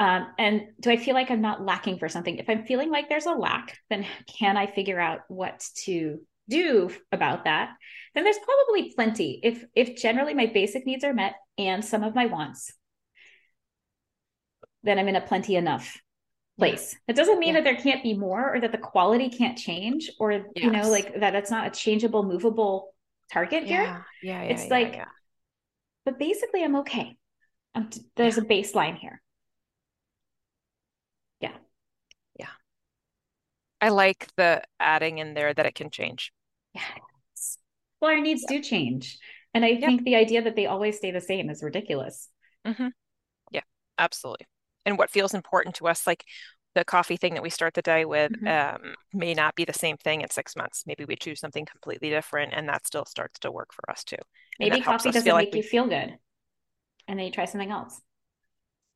[0.00, 2.38] Um, and do I feel like I'm not lacking for something?
[2.38, 4.06] If I'm feeling like there's a lack, then
[4.38, 7.70] can I figure out what to do about that?
[8.14, 9.40] Then there's probably plenty.
[9.42, 12.72] If if generally my basic needs are met and some of my wants,
[14.82, 15.96] then I'm in a plenty enough
[16.58, 16.96] place.
[17.06, 17.60] It doesn't mean yeah.
[17.60, 20.44] that there can't be more or that the quality can't change or yes.
[20.56, 22.94] you know like that it's not a changeable movable
[23.32, 23.68] target yeah.
[23.68, 24.06] here.
[24.22, 25.00] Yeah, yeah It's yeah, like
[26.04, 27.16] but basically I'm okay.
[27.74, 29.22] I'm t- there's a baseline here.
[31.40, 31.52] Yeah.
[32.38, 32.46] Yeah.
[33.80, 36.32] I like the adding in there that it can change.
[36.74, 36.82] Yeah.
[38.00, 39.18] Well, our needs do change.
[39.54, 42.28] And I think the idea that they always stay the same is ridiculous.
[42.66, 42.88] Mm-hmm.
[43.50, 43.62] Yeah,
[43.98, 44.46] absolutely
[44.84, 46.24] and what feels important to us like
[46.74, 48.86] the coffee thing that we start the day with mm-hmm.
[48.86, 50.84] um, may not be the same thing in six months.
[50.86, 54.16] Maybe we choose something completely different, and that still starts to work for us too.
[54.60, 55.58] Maybe coffee doesn't make like we...
[55.58, 56.16] you feel good,
[57.08, 58.00] and then you try something else.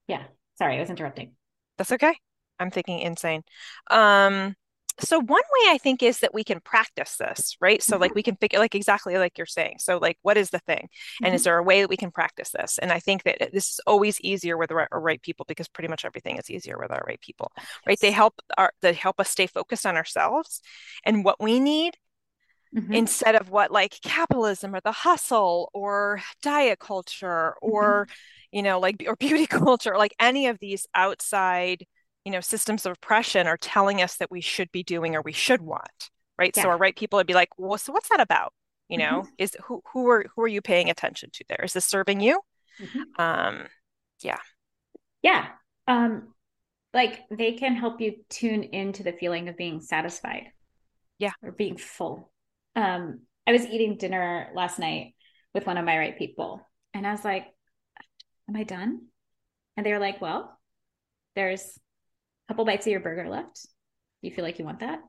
[0.06, 0.24] Yeah,
[0.58, 1.32] sorry, I was interrupting.
[1.78, 2.14] That's okay.
[2.58, 3.42] I'm thinking insane.
[3.90, 4.54] Um,
[5.02, 7.82] so one way I think is that we can practice this, right?
[7.82, 8.02] So mm-hmm.
[8.02, 9.76] like we can figure like exactly like you're saying.
[9.78, 10.88] So like what is the thing?
[11.20, 11.34] And mm-hmm.
[11.34, 12.78] is there a way that we can practice this?
[12.78, 15.88] And I think that this is always easier with the right, right, people because pretty
[15.88, 17.52] much everything is easier with our right people.
[17.86, 17.98] Right?
[18.00, 20.60] They help our they help us stay focused on ourselves
[21.04, 21.96] and what we need
[22.74, 22.94] Mm-hmm.
[22.94, 28.56] instead of what like capitalism or the hustle or diet culture or mm-hmm.
[28.56, 31.84] you know like or beauty culture like any of these outside
[32.24, 35.32] you know systems of oppression are telling us that we should be doing or we
[35.32, 36.52] should want right?
[36.56, 36.64] Yeah.
[36.64, 38.52] so our right people would be like well so what's that about?
[38.88, 39.34] You know mm-hmm.
[39.38, 41.60] is who who are who are you paying attention to there?
[41.64, 42.40] Is this serving you?
[42.80, 43.22] Mm-hmm.
[43.22, 43.66] um
[44.22, 44.38] yeah.
[45.22, 45.46] Yeah.
[45.86, 46.34] Um
[46.92, 50.48] like they can help you tune into the feeling of being satisfied.
[51.18, 51.32] Yeah.
[51.42, 52.30] Or being full.
[52.76, 55.14] Um i was eating dinner last night
[55.52, 56.60] with one of my right people
[56.94, 57.46] and i was like
[58.48, 59.00] am i done?
[59.76, 60.58] And they were like well
[61.34, 61.78] there's
[62.52, 63.66] couple bites of your burger left.
[64.20, 64.98] You feel like you want that?
[64.98, 65.00] And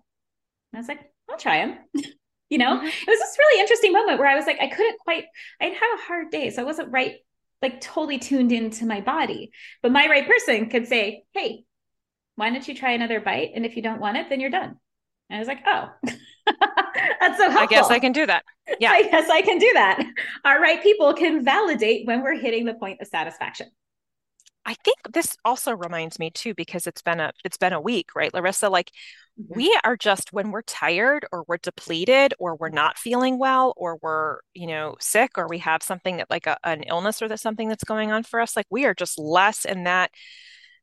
[0.73, 1.77] I was like, I'll try them.
[2.49, 2.85] you know, mm-hmm.
[2.85, 5.25] it was this really interesting moment where I was like, I couldn't quite,
[5.59, 6.51] I'd had a hard day.
[6.51, 7.17] So I wasn't right,
[7.61, 9.51] like totally tuned into my body.
[9.81, 11.65] But my right person could say, Hey,
[12.35, 13.51] why don't you try another bite?
[13.55, 14.77] And if you don't want it, then you're done.
[15.29, 15.89] And I was like, oh,
[17.19, 17.59] that's so helpful.
[17.59, 18.43] I guess I can do that.
[18.79, 18.91] Yeah.
[18.91, 20.01] I guess I can do that.
[20.45, 23.67] Our right people can validate when we're hitting the point of satisfaction.
[24.65, 28.15] I think this also reminds me too, because it's been a it's been a week,
[28.15, 28.69] right, Larissa?
[28.69, 28.91] Like
[29.39, 29.53] mm-hmm.
[29.55, 33.99] we are just when we're tired or we're depleted or we're not feeling well or
[34.01, 37.41] we're you know sick or we have something that like a, an illness or there's
[37.41, 40.11] something that's going on for us, like we are just less in that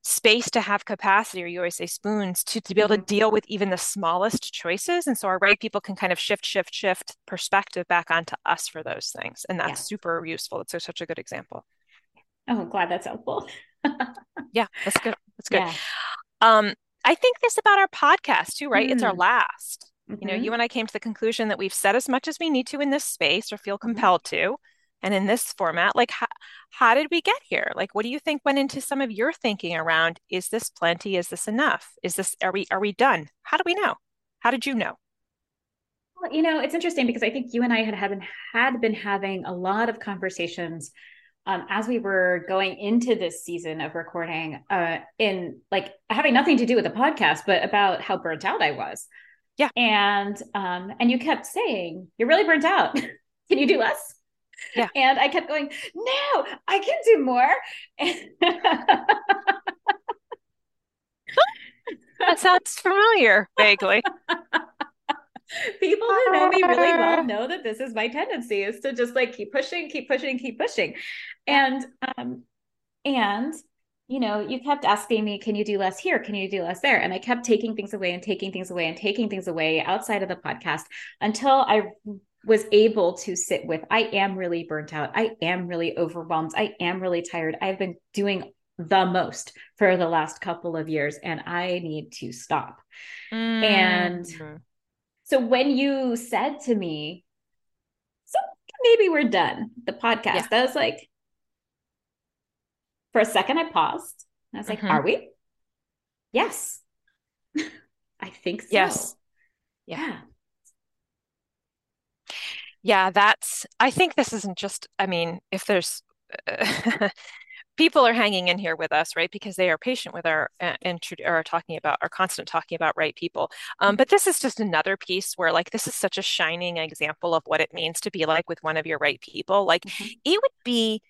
[0.02, 3.04] space to have capacity, or you always say spoons, to, to be able mm-hmm.
[3.04, 5.06] to deal with even the smallest choices.
[5.06, 8.66] And so our right people can kind of shift, shift, shift perspective back onto us
[8.68, 9.44] for those things.
[9.48, 9.96] And that's yeah.
[9.96, 10.60] super useful.
[10.60, 11.66] It's such a good example.
[12.48, 13.46] Oh, glad that's helpful.
[14.52, 15.14] Yeah, that's good.
[15.38, 15.58] That's good.
[15.58, 15.74] Yeah.
[16.40, 16.74] Um,
[17.04, 18.88] I think this about our podcast too, right?
[18.88, 18.92] Mm.
[18.92, 19.18] It's our mm.
[19.18, 19.90] last.
[20.10, 20.18] Mm-hmm.
[20.20, 20.54] You know, you mm-hmm.
[20.54, 22.80] and I came to the conclusion that we've said as much as we need to
[22.80, 23.88] in this space or feel mm-hmm.
[23.88, 24.36] compelled mm-hmm.
[24.36, 24.56] to
[25.02, 26.26] and in this format like how,
[26.70, 29.32] how did we get here like what do you think went into some of your
[29.32, 33.28] thinking around is this plenty is this enough is this are we are we done
[33.42, 33.94] how do we know
[34.40, 34.94] how did you know
[36.20, 38.22] well, you know it's interesting because i think you and i had had been,
[38.52, 40.90] had been having a lot of conversations
[41.50, 46.56] um, as we were going into this season of recording uh, in like having nothing
[46.58, 49.08] to do with the podcast but about how burnt out i was
[49.56, 52.94] yeah and um and you kept saying you're really burnt out
[53.48, 54.14] can you do less
[54.76, 54.88] yeah.
[54.94, 57.48] And I kept going, no, I can do more.
[62.18, 64.02] that sounds familiar, vaguely.
[65.80, 69.14] People who know me really well know that this is my tendency is to just
[69.14, 70.94] like keep pushing, keep pushing, keep pushing.
[71.46, 71.84] And
[72.16, 72.42] um
[73.04, 73.54] and
[74.08, 76.18] you know, you kept asking me, can you do less here?
[76.18, 77.00] Can you do less there?
[77.00, 80.24] And I kept taking things away and taking things away and taking things away outside
[80.24, 80.82] of the podcast
[81.20, 81.82] until I
[82.44, 85.12] was able to sit with I am really burnt out.
[85.14, 86.52] I am really overwhelmed.
[86.56, 87.56] I am really tired.
[87.62, 92.32] I've been doing the most for the last couple of years and I need to
[92.32, 92.80] stop.
[93.32, 93.64] Mm-hmm.
[93.64, 94.60] And
[95.30, 97.24] so when you said to me,
[98.24, 98.38] so
[98.82, 100.58] maybe we're done, the podcast, yeah.
[100.58, 101.08] I was like,
[103.12, 104.26] for a second, I paused.
[104.54, 104.90] I was like, mm-hmm.
[104.90, 105.30] are we?
[106.32, 106.80] Yes.
[108.20, 108.68] I think so.
[108.72, 109.16] Yes.
[109.86, 110.18] Yeah
[112.82, 116.02] yeah, that's, I think this isn't just, I mean, if there's,
[117.80, 119.30] people are hanging in here with us, right?
[119.30, 120.76] Because they are patient with our uh,
[121.24, 123.50] are talking about are constant talking about right people.
[123.78, 127.34] Um, but this is just another piece where like this is such a shining example
[127.34, 129.64] of what it means to be like with one of your right people.
[129.64, 130.08] Like mm-hmm.
[130.26, 131.00] it would be,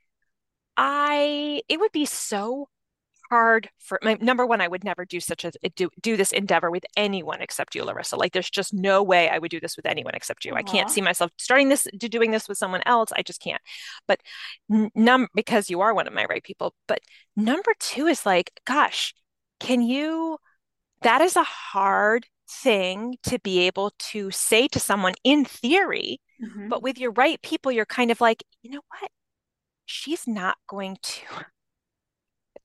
[0.77, 2.69] I it would be so
[3.31, 6.71] hard for my number one i would never do such a do, do this endeavor
[6.71, 8.17] with anyone except you larissa.
[8.17, 10.53] Like there's just no way i would do this with anyone except you.
[10.53, 10.59] Aww.
[10.59, 13.11] i can't see myself starting this to doing this with someone else.
[13.15, 13.63] I just can't.
[14.07, 14.21] But
[14.69, 16.75] num because you are one of my right people.
[16.89, 17.01] But
[17.37, 19.15] number two is like gosh
[19.61, 20.39] can you
[21.03, 26.69] that is a hard thing to be able to say to someone in theory mm-hmm.
[26.69, 29.11] but with your right people you're kind of like you know what?
[29.87, 31.23] She's not going to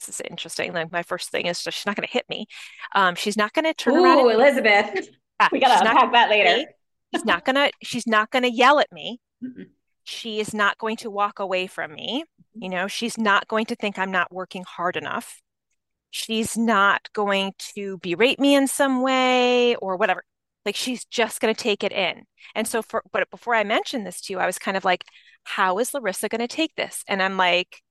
[0.06, 0.74] this is interesting.
[0.74, 2.48] Like my first thing is just, she's not going to hit me.
[2.94, 4.32] Um, she's not going to turn Ooh, around.
[4.32, 6.72] Elizabeth, yeah, we got to unpack that later.
[7.14, 7.72] she's not going to.
[7.84, 9.20] She's not going to yell at me.
[9.44, 9.68] Mm-mm.
[10.04, 12.24] She is not going to walk away from me.
[12.54, 15.42] You know, she's not going to think I'm not working hard enough.
[16.12, 20.24] She's not going to berate me in some way or whatever.
[20.66, 22.24] Like she's just going to take it in.
[22.54, 25.04] And so for but before I mentioned this to you, I was kind of like,
[25.44, 27.04] how is Larissa going to take this?
[27.08, 27.82] And I'm like,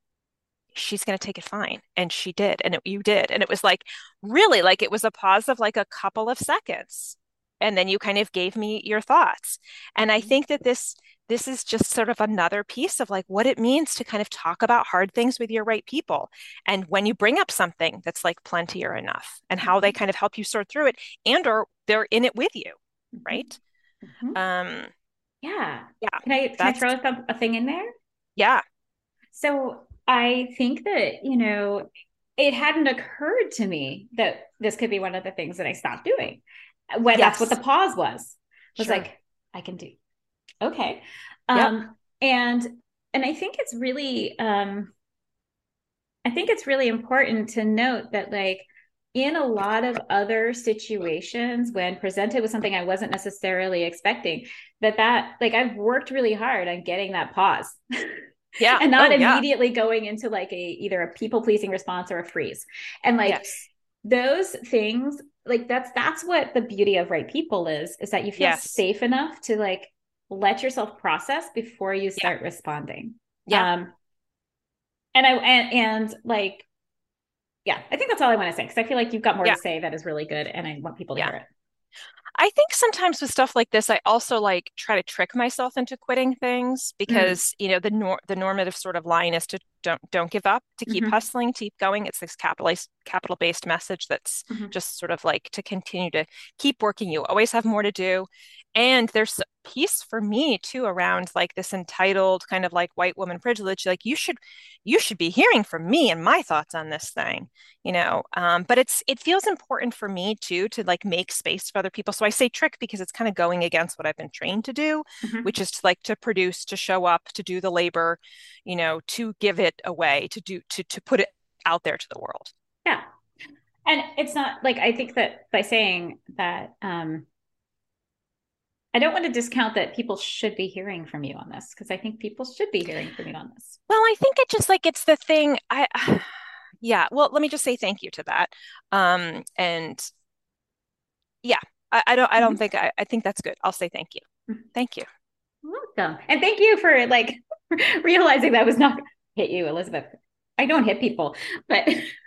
[0.74, 3.48] she's going to take it fine and she did and it, you did and it
[3.48, 3.84] was like
[4.22, 7.16] really like it was a pause of like a couple of seconds
[7.60, 9.58] and then you kind of gave me your thoughts
[9.96, 10.94] and i think that this
[11.28, 14.28] this is just sort of another piece of like what it means to kind of
[14.28, 16.28] talk about hard things with your right people
[16.66, 19.98] and when you bring up something that's like plenty or enough and how they mm-hmm.
[19.98, 22.72] kind of help you sort through it and or they're in it with you
[23.14, 23.22] mm-hmm.
[23.26, 23.58] right
[24.04, 24.36] mm-hmm.
[24.36, 24.86] um
[25.40, 27.86] yeah yeah can i can i throw a, a thing in there
[28.36, 28.60] yeah
[29.32, 31.90] so I think that, you know,
[32.36, 35.72] it hadn't occurred to me that this could be one of the things that I
[35.72, 36.42] stopped doing.
[36.98, 37.38] When yes.
[37.38, 38.36] that's what the pause was.
[38.76, 38.96] Was sure.
[38.96, 39.18] like,
[39.52, 39.90] I can do.
[40.60, 41.02] Okay.
[41.48, 41.88] Um yep.
[42.20, 42.68] and
[43.12, 44.92] and I think it's really um
[46.24, 48.60] I think it's really important to note that like
[49.14, 54.46] in a lot of other situations when presented with something I wasn't necessarily expecting
[54.80, 57.72] that that like I've worked really hard on getting that pause.
[58.60, 59.74] yeah and not oh, immediately yeah.
[59.74, 62.66] going into like a either a people pleasing response or a freeze
[63.02, 63.68] and like yes.
[64.04, 68.32] those things like that's that's what the beauty of right people is is that you
[68.32, 68.70] feel yes.
[68.70, 69.88] safe enough to like
[70.30, 72.44] let yourself process before you start yeah.
[72.44, 73.14] responding
[73.46, 73.92] yeah um
[75.14, 76.64] and i and, and like
[77.64, 79.36] yeah i think that's all i want to say because i feel like you've got
[79.36, 79.54] more yeah.
[79.54, 81.42] to say that is really good and i want people to hear it
[82.36, 85.96] I think sometimes with stuff like this, I also like try to trick myself into
[85.96, 86.98] quitting things mm.
[86.98, 87.54] because mm.
[87.58, 90.62] you know the nor- the normative sort of line is to don't don't give up,
[90.78, 91.12] to keep mm-hmm.
[91.12, 92.06] hustling, to keep going.
[92.06, 94.70] It's this capitalist capital based message that's mm-hmm.
[94.70, 96.24] just sort of like to continue to
[96.58, 97.10] keep working.
[97.10, 98.26] You always have more to do,
[98.74, 103.38] and there's piece for me too around like this entitled kind of like white woman
[103.38, 104.36] privilege like you should
[104.84, 107.48] you should be hearing from me and my thoughts on this thing
[107.82, 111.70] you know um, but it's it feels important for me too to like make space
[111.70, 112.12] for other people.
[112.12, 114.72] So i say trick because it's kind of going against what i've been trained to
[114.72, 115.42] do mm-hmm.
[115.42, 118.18] which is to like to produce to show up to do the labor
[118.64, 121.28] you know to give it away to do to to put it
[121.66, 122.52] out there to the world.
[122.86, 123.00] Yeah.
[123.86, 127.26] And it's not like i think that by saying that um
[128.94, 131.90] I don't want to discount that people should be hearing from you on this because
[131.90, 133.80] I think people should be hearing from you on this.
[133.88, 135.58] Well, I think it just like it's the thing.
[135.68, 135.88] I,
[136.80, 137.08] yeah.
[137.10, 138.50] Well, let me just say thank you to that.
[138.92, 140.00] Um, and
[141.42, 141.58] yeah,
[141.90, 142.32] I, I don't.
[142.32, 142.58] I don't mm-hmm.
[142.58, 142.74] think.
[142.76, 143.56] I, I think that's good.
[143.64, 144.20] I'll say thank you.
[144.48, 144.62] Mm-hmm.
[144.74, 145.04] Thank you.
[145.64, 147.34] Welcome, and thank you for like
[148.04, 149.00] realizing that was not
[149.34, 150.06] hit you, Elizabeth.
[150.56, 151.34] I don't hit people,
[151.68, 151.88] but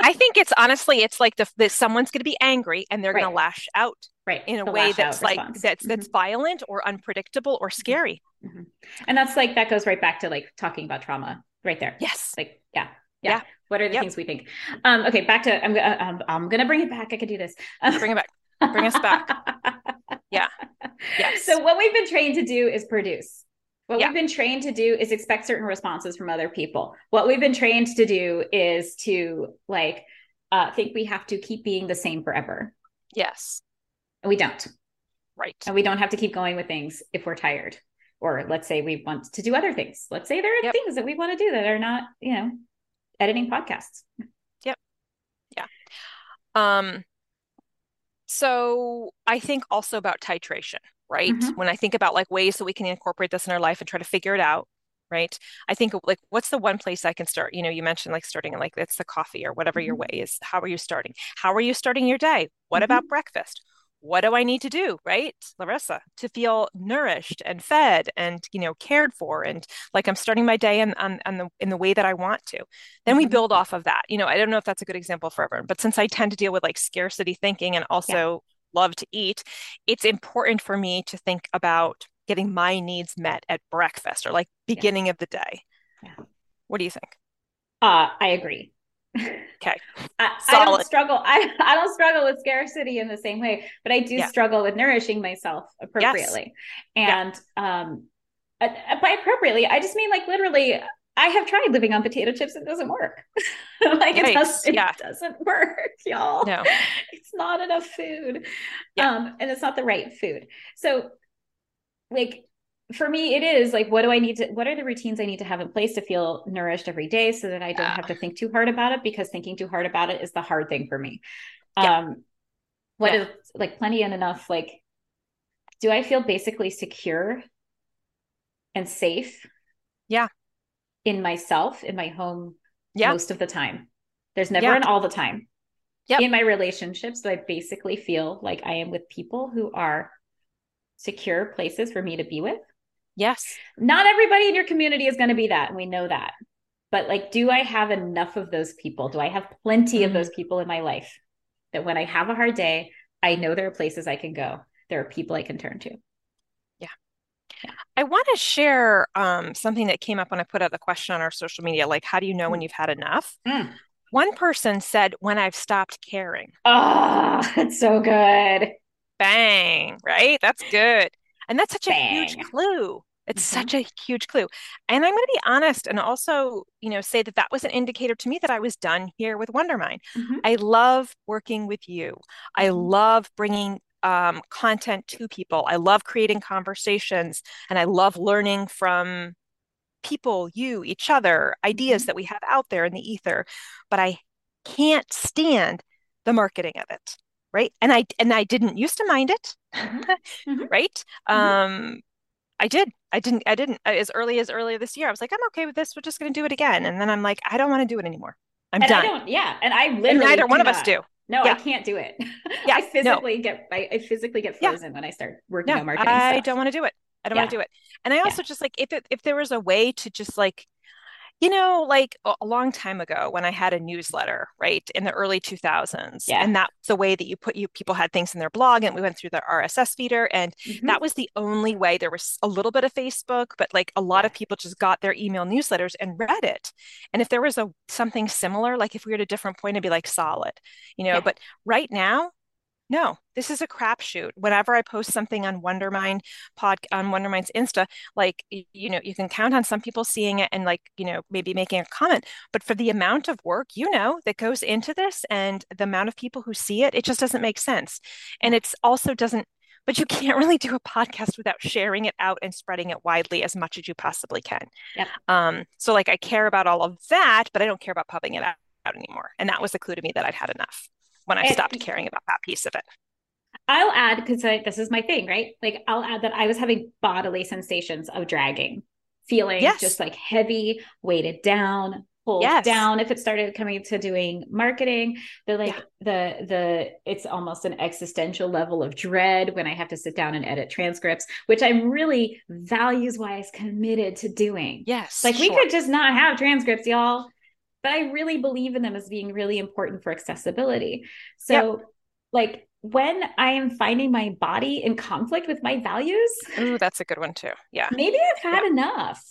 [0.00, 3.12] I think it's honestly, it's like the, the someone's going to be angry and they're
[3.12, 3.22] right.
[3.22, 5.62] going to lash out right in a the way that's like response.
[5.62, 6.12] that's that's mm-hmm.
[6.12, 7.80] violent or unpredictable or mm-hmm.
[7.80, 8.22] scary.
[8.44, 8.62] Mm-hmm.
[9.06, 11.96] And that's like that goes right back to like talking about trauma right there.
[12.00, 12.34] Yes.
[12.36, 12.88] Like yeah.
[13.22, 13.30] Yeah.
[13.30, 13.40] yeah.
[13.68, 14.02] What are the yep.
[14.02, 14.48] things we think?
[14.84, 17.12] Um, okay, back to I'm uh, um, I'm gonna bring it back.
[17.12, 17.54] I could do this.
[17.98, 18.72] bring it back.
[18.72, 19.28] Bring us back.
[20.30, 20.48] yeah.
[21.16, 21.44] Yes.
[21.44, 23.44] So what we've been trained to do is produce.
[23.88, 24.08] What yeah.
[24.08, 26.94] we've been trained to do is expect certain responses from other people.
[27.08, 30.04] What we've been trained to do is to like
[30.52, 32.74] uh, think we have to keep being the same forever.
[33.14, 33.62] Yes.
[34.22, 34.68] And we don't.
[35.36, 35.56] Right.
[35.64, 37.78] And we don't have to keep going with things if we're tired.
[38.20, 40.06] Or let's say we want to do other things.
[40.10, 40.74] Let's say there are yep.
[40.74, 42.50] things that we want to do that are not, you know,
[43.18, 44.02] editing podcasts.
[44.64, 44.76] Yep.
[45.56, 45.66] Yeah.
[46.54, 47.04] Um
[48.26, 50.80] so I think also about titration
[51.10, 51.32] right?
[51.32, 51.54] Mm-hmm.
[51.54, 53.88] When I think about like ways that we can incorporate this in our life and
[53.88, 54.68] try to figure it out,
[55.10, 55.38] right?
[55.68, 57.54] I think like what's the one place I can start?
[57.54, 59.86] You know, you mentioned like starting like it's the coffee or whatever mm-hmm.
[59.86, 60.38] your way is.
[60.42, 61.14] How are you starting?
[61.36, 62.48] How are you starting your day?
[62.68, 62.84] What mm-hmm.
[62.84, 63.62] about breakfast?
[64.00, 68.60] What do I need to do, right, Larissa, to feel nourished and fed and you
[68.60, 71.76] know cared for and like I'm starting my day in on, on the in the
[71.76, 72.64] way that I want to.
[73.06, 73.32] Then we mm-hmm.
[73.32, 74.02] build off of that.
[74.08, 76.06] You know, I don't know if that's a good example for everyone, but since I
[76.06, 79.42] tend to deal with like scarcity thinking and also yeah love to eat,
[79.86, 84.48] it's important for me to think about getting my needs met at breakfast or like
[84.66, 85.10] beginning yeah.
[85.10, 85.62] of the day.
[86.02, 86.24] Yeah.
[86.66, 87.16] What do you think?
[87.80, 88.72] Uh, I agree.
[89.16, 89.76] Okay.
[90.18, 91.20] I, I, don't struggle.
[91.24, 94.28] I, I don't struggle with scarcity in the same way, but I do yeah.
[94.28, 96.52] struggle with nourishing myself appropriately.
[96.94, 97.10] Yes.
[97.10, 97.82] And yeah.
[97.82, 98.04] um
[98.60, 100.80] by appropriately, I just mean like literally
[101.18, 102.54] I have tried living on potato chips.
[102.54, 103.24] It doesn't work.
[103.82, 104.92] like it, does, it yeah.
[104.92, 106.46] doesn't work, y'all.
[106.46, 106.62] No.
[107.12, 108.46] It's not enough food.
[108.94, 109.10] Yeah.
[109.10, 110.46] Um, and it's not the right food.
[110.76, 111.10] So
[112.10, 112.44] like
[112.94, 115.26] for me, it is like, what do I need to, what are the routines I
[115.26, 117.96] need to have in place to feel nourished every day so that I don't yeah.
[117.96, 120.40] have to think too hard about it because thinking too hard about it is the
[120.40, 121.20] hard thing for me.
[121.76, 122.24] Um,
[122.96, 124.70] what is like plenty and enough, like,
[125.80, 127.42] do I feel basically secure
[128.74, 129.46] and safe?
[130.08, 130.28] Yeah
[131.04, 132.54] in myself in my home
[132.94, 133.10] yeah.
[133.10, 133.88] most of the time.
[134.34, 134.76] There's never yeah.
[134.76, 135.48] an all the time.
[136.08, 136.20] Yep.
[136.22, 140.10] In my relationships, so I basically feel like I am with people who are
[140.96, 142.58] secure places for me to be with.
[143.14, 143.56] Yes.
[143.76, 145.68] Not everybody in your community is going to be that.
[145.68, 146.32] And we know that.
[146.90, 149.08] But like, do I have enough of those people?
[149.08, 150.06] Do I have plenty mm-hmm.
[150.06, 151.18] of those people in my life
[151.72, 152.92] that when I have a hard day,
[153.22, 154.60] I know there are places I can go?
[154.88, 155.96] There are people I can turn to.
[157.96, 161.14] I want to share um, something that came up when I put out the question
[161.14, 162.64] on our social media like, how do you know when mm.
[162.64, 163.36] you've had enough?
[163.46, 163.72] Mm.
[164.10, 166.52] One person said, when I've stopped caring.
[166.64, 168.72] Oh, that's so good.
[169.18, 170.38] Bang, right?
[170.40, 171.10] That's good.
[171.48, 172.16] And that's such Bang.
[172.16, 173.02] a huge clue.
[173.28, 173.60] It's mm-hmm.
[173.60, 174.46] such a huge clue.
[174.88, 177.70] And I'm going to be honest and also, you know, say that that was an
[177.70, 179.98] indicator to me that I was done here with Wondermine.
[180.16, 180.36] Mm-hmm.
[180.44, 182.16] I love working with you.
[182.56, 182.76] I mm-hmm.
[182.76, 185.64] love bringing um, content to people.
[185.68, 189.34] I love creating conversations and I love learning from
[190.02, 192.06] people, you, each other, ideas mm-hmm.
[192.06, 193.44] that we have out there in the ether.
[193.90, 194.18] But I
[194.64, 195.82] can't stand
[196.24, 197.16] the marketing of it.
[197.52, 197.72] Right.
[197.80, 199.56] And I and I didn't used to mind it.
[199.74, 200.00] Mm-hmm.
[200.50, 200.64] mm-hmm.
[200.70, 201.04] right.
[201.28, 201.34] Mm-hmm.
[201.34, 202.00] Um
[202.60, 202.90] I did.
[203.12, 205.08] I didn't I didn't as early as earlier this year.
[205.08, 205.96] I was like, I'm okay with this.
[205.96, 206.84] We're just gonna do it again.
[206.84, 208.36] And then I'm like, I don't want to do it anymore.
[208.72, 209.04] I'm and done.
[209.04, 209.56] I don't, yeah.
[209.62, 210.68] And I literally and neither one not.
[210.68, 211.00] of us do.
[211.28, 211.52] No, yeah.
[211.52, 212.16] I can't do it.
[212.66, 213.42] Yeah, I physically no.
[213.42, 214.94] get I, I, physically get frozen yeah.
[214.94, 216.08] when I start working no, on marketing.
[216.08, 216.44] I stuff.
[216.44, 216.92] don't want to do it.
[217.24, 217.70] I don't want to do it.
[218.04, 220.66] And I also just like if it, if there was a way to just like
[221.40, 225.12] you know, like a long time ago when I had a newsletter, right, in the
[225.12, 226.42] early 2000s, yeah.
[226.42, 228.94] and that's the way that you put you people had things in their blog, and
[228.94, 230.86] we went through the RSS feeder, and mm-hmm.
[230.86, 231.96] that was the only way.
[231.96, 234.26] There was a little bit of Facebook, but like a lot yeah.
[234.26, 236.72] of people just got their email newsletters and read it.
[237.12, 239.76] And if there was a something similar, like if we were at a different point,
[239.76, 240.52] it'd be like solid,
[240.96, 241.14] you know.
[241.14, 241.20] Yeah.
[241.20, 242.30] But right now,
[242.90, 244.30] no, this is a crapshoot.
[244.34, 246.20] Whenever I post something on Wondermine
[246.56, 247.86] pod on Wondermine's Insta,
[248.16, 251.22] like you know, you can count on some people seeing it and like you know
[251.30, 252.24] maybe making a comment.
[252.52, 256.08] But for the amount of work you know that goes into this and the amount
[256.08, 258.00] of people who see it, it just doesn't make sense.
[258.42, 259.46] And it's also doesn't.
[259.86, 263.42] But you can't really do a podcast without sharing it out and spreading it widely
[263.42, 264.66] as much as you possibly can.
[264.96, 265.08] Yep.
[265.28, 268.34] Um, so like I care about all of that, but I don't care about pubbing
[268.34, 269.30] it out, out anymore.
[269.38, 270.88] And that was the clue to me that I'd had enough
[271.28, 272.84] when I stopped caring about that piece of it.
[273.66, 275.52] I'll add because this is my thing, right?
[275.62, 278.82] Like I'll add that I was having bodily sensations of dragging,
[279.28, 279.80] feeling yes.
[279.80, 282.64] just like heavy, weighted down, pulled yes.
[282.64, 282.98] down.
[282.98, 285.82] If it started coming to doing marketing, the like yeah.
[286.00, 290.34] the the it's almost an existential level of dread when I have to sit down
[290.34, 294.84] and edit transcripts, which I'm really values wise committed to doing.
[294.86, 295.50] Yes, like sure.
[295.50, 297.26] we could just not have transcripts, y'all
[297.82, 301.04] but I really believe in them as being really important for accessibility.
[301.38, 301.86] So, yep.
[302.32, 307.04] like when I am finding my body in conflict with my values, ooh, that's a
[307.04, 307.52] good one too.
[307.72, 309.22] Yeah, maybe I've had enough.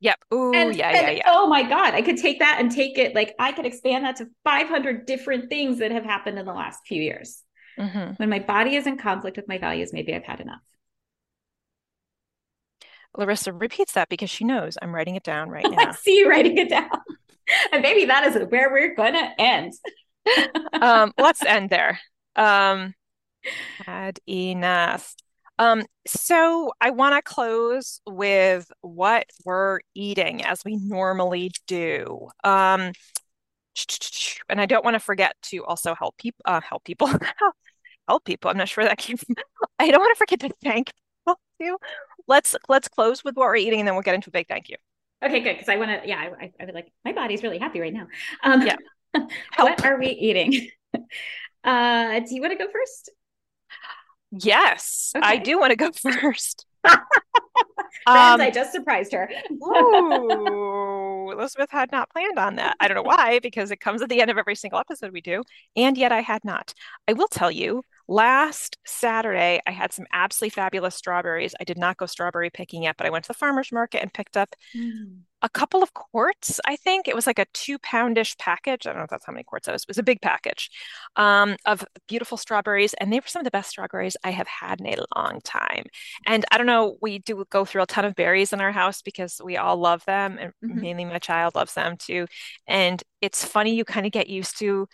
[0.00, 0.18] Yep.
[0.34, 1.22] Ooh, and, yeah, and, yeah, yeah.
[1.26, 1.94] Oh my God.
[1.94, 5.48] I could take that and take it like I could expand that to 500 different
[5.48, 7.42] things that have happened in the last few years.
[7.78, 8.12] Mm-hmm.
[8.16, 10.60] When my body is in conflict with my values, maybe I've had enough.
[13.16, 15.78] Larissa repeats that because she knows I'm writing it down right now.
[15.78, 16.90] I see you writing it down.
[17.72, 19.72] and maybe that is where we're going to end.
[20.72, 22.00] um, let's end there.
[22.36, 22.94] Um,
[23.84, 25.14] had enough.
[25.58, 32.28] Um, so I want to close with what we're eating as we normally do.
[32.42, 32.92] Um,
[34.48, 36.40] and I don't want to forget to also help people.
[36.44, 37.08] Uh, help people.
[38.08, 38.50] help people.
[38.50, 39.36] I'm not sure that came from.
[39.78, 40.90] I don't want to forget to thank
[41.60, 41.76] too.
[42.26, 44.68] Let's let's close with what we're eating, and then we'll get into a big thank
[44.68, 44.76] you.
[45.22, 45.54] Okay, good.
[45.54, 48.06] Because I want to, yeah, I, I would like, my body's really happy right now.
[48.42, 48.76] Um, yeah.
[49.56, 50.68] what are we eating?
[51.64, 53.10] Uh, do you want to go first?
[54.30, 55.26] Yes, okay.
[55.26, 56.66] I do want to go first.
[56.82, 57.00] Friends,
[58.06, 59.30] um, I just surprised her.
[59.50, 62.76] ooh, Elizabeth had not planned on that.
[62.80, 65.22] I don't know why, because it comes at the end of every single episode we
[65.22, 65.42] do.
[65.74, 66.74] And yet I had not.
[67.08, 71.54] I will tell you, Last Saturday, I had some absolutely fabulous strawberries.
[71.58, 74.12] I did not go strawberry picking yet, but I went to the farmer's market and
[74.12, 75.20] picked up mm.
[75.40, 76.60] a couple of quarts.
[76.66, 78.86] I think it was like a two poundish package.
[78.86, 79.84] I don't know if that's how many quarts that was.
[79.84, 80.70] It was a big package
[81.16, 82.92] um, of beautiful strawberries.
[82.94, 85.84] And they were some of the best strawberries I have had in a long time.
[86.26, 89.00] And I don't know, we do go through a ton of berries in our house
[89.00, 90.36] because we all love them.
[90.38, 90.80] And mm-hmm.
[90.80, 92.26] mainly my child loves them too.
[92.66, 94.88] And it's funny, you kind of get used to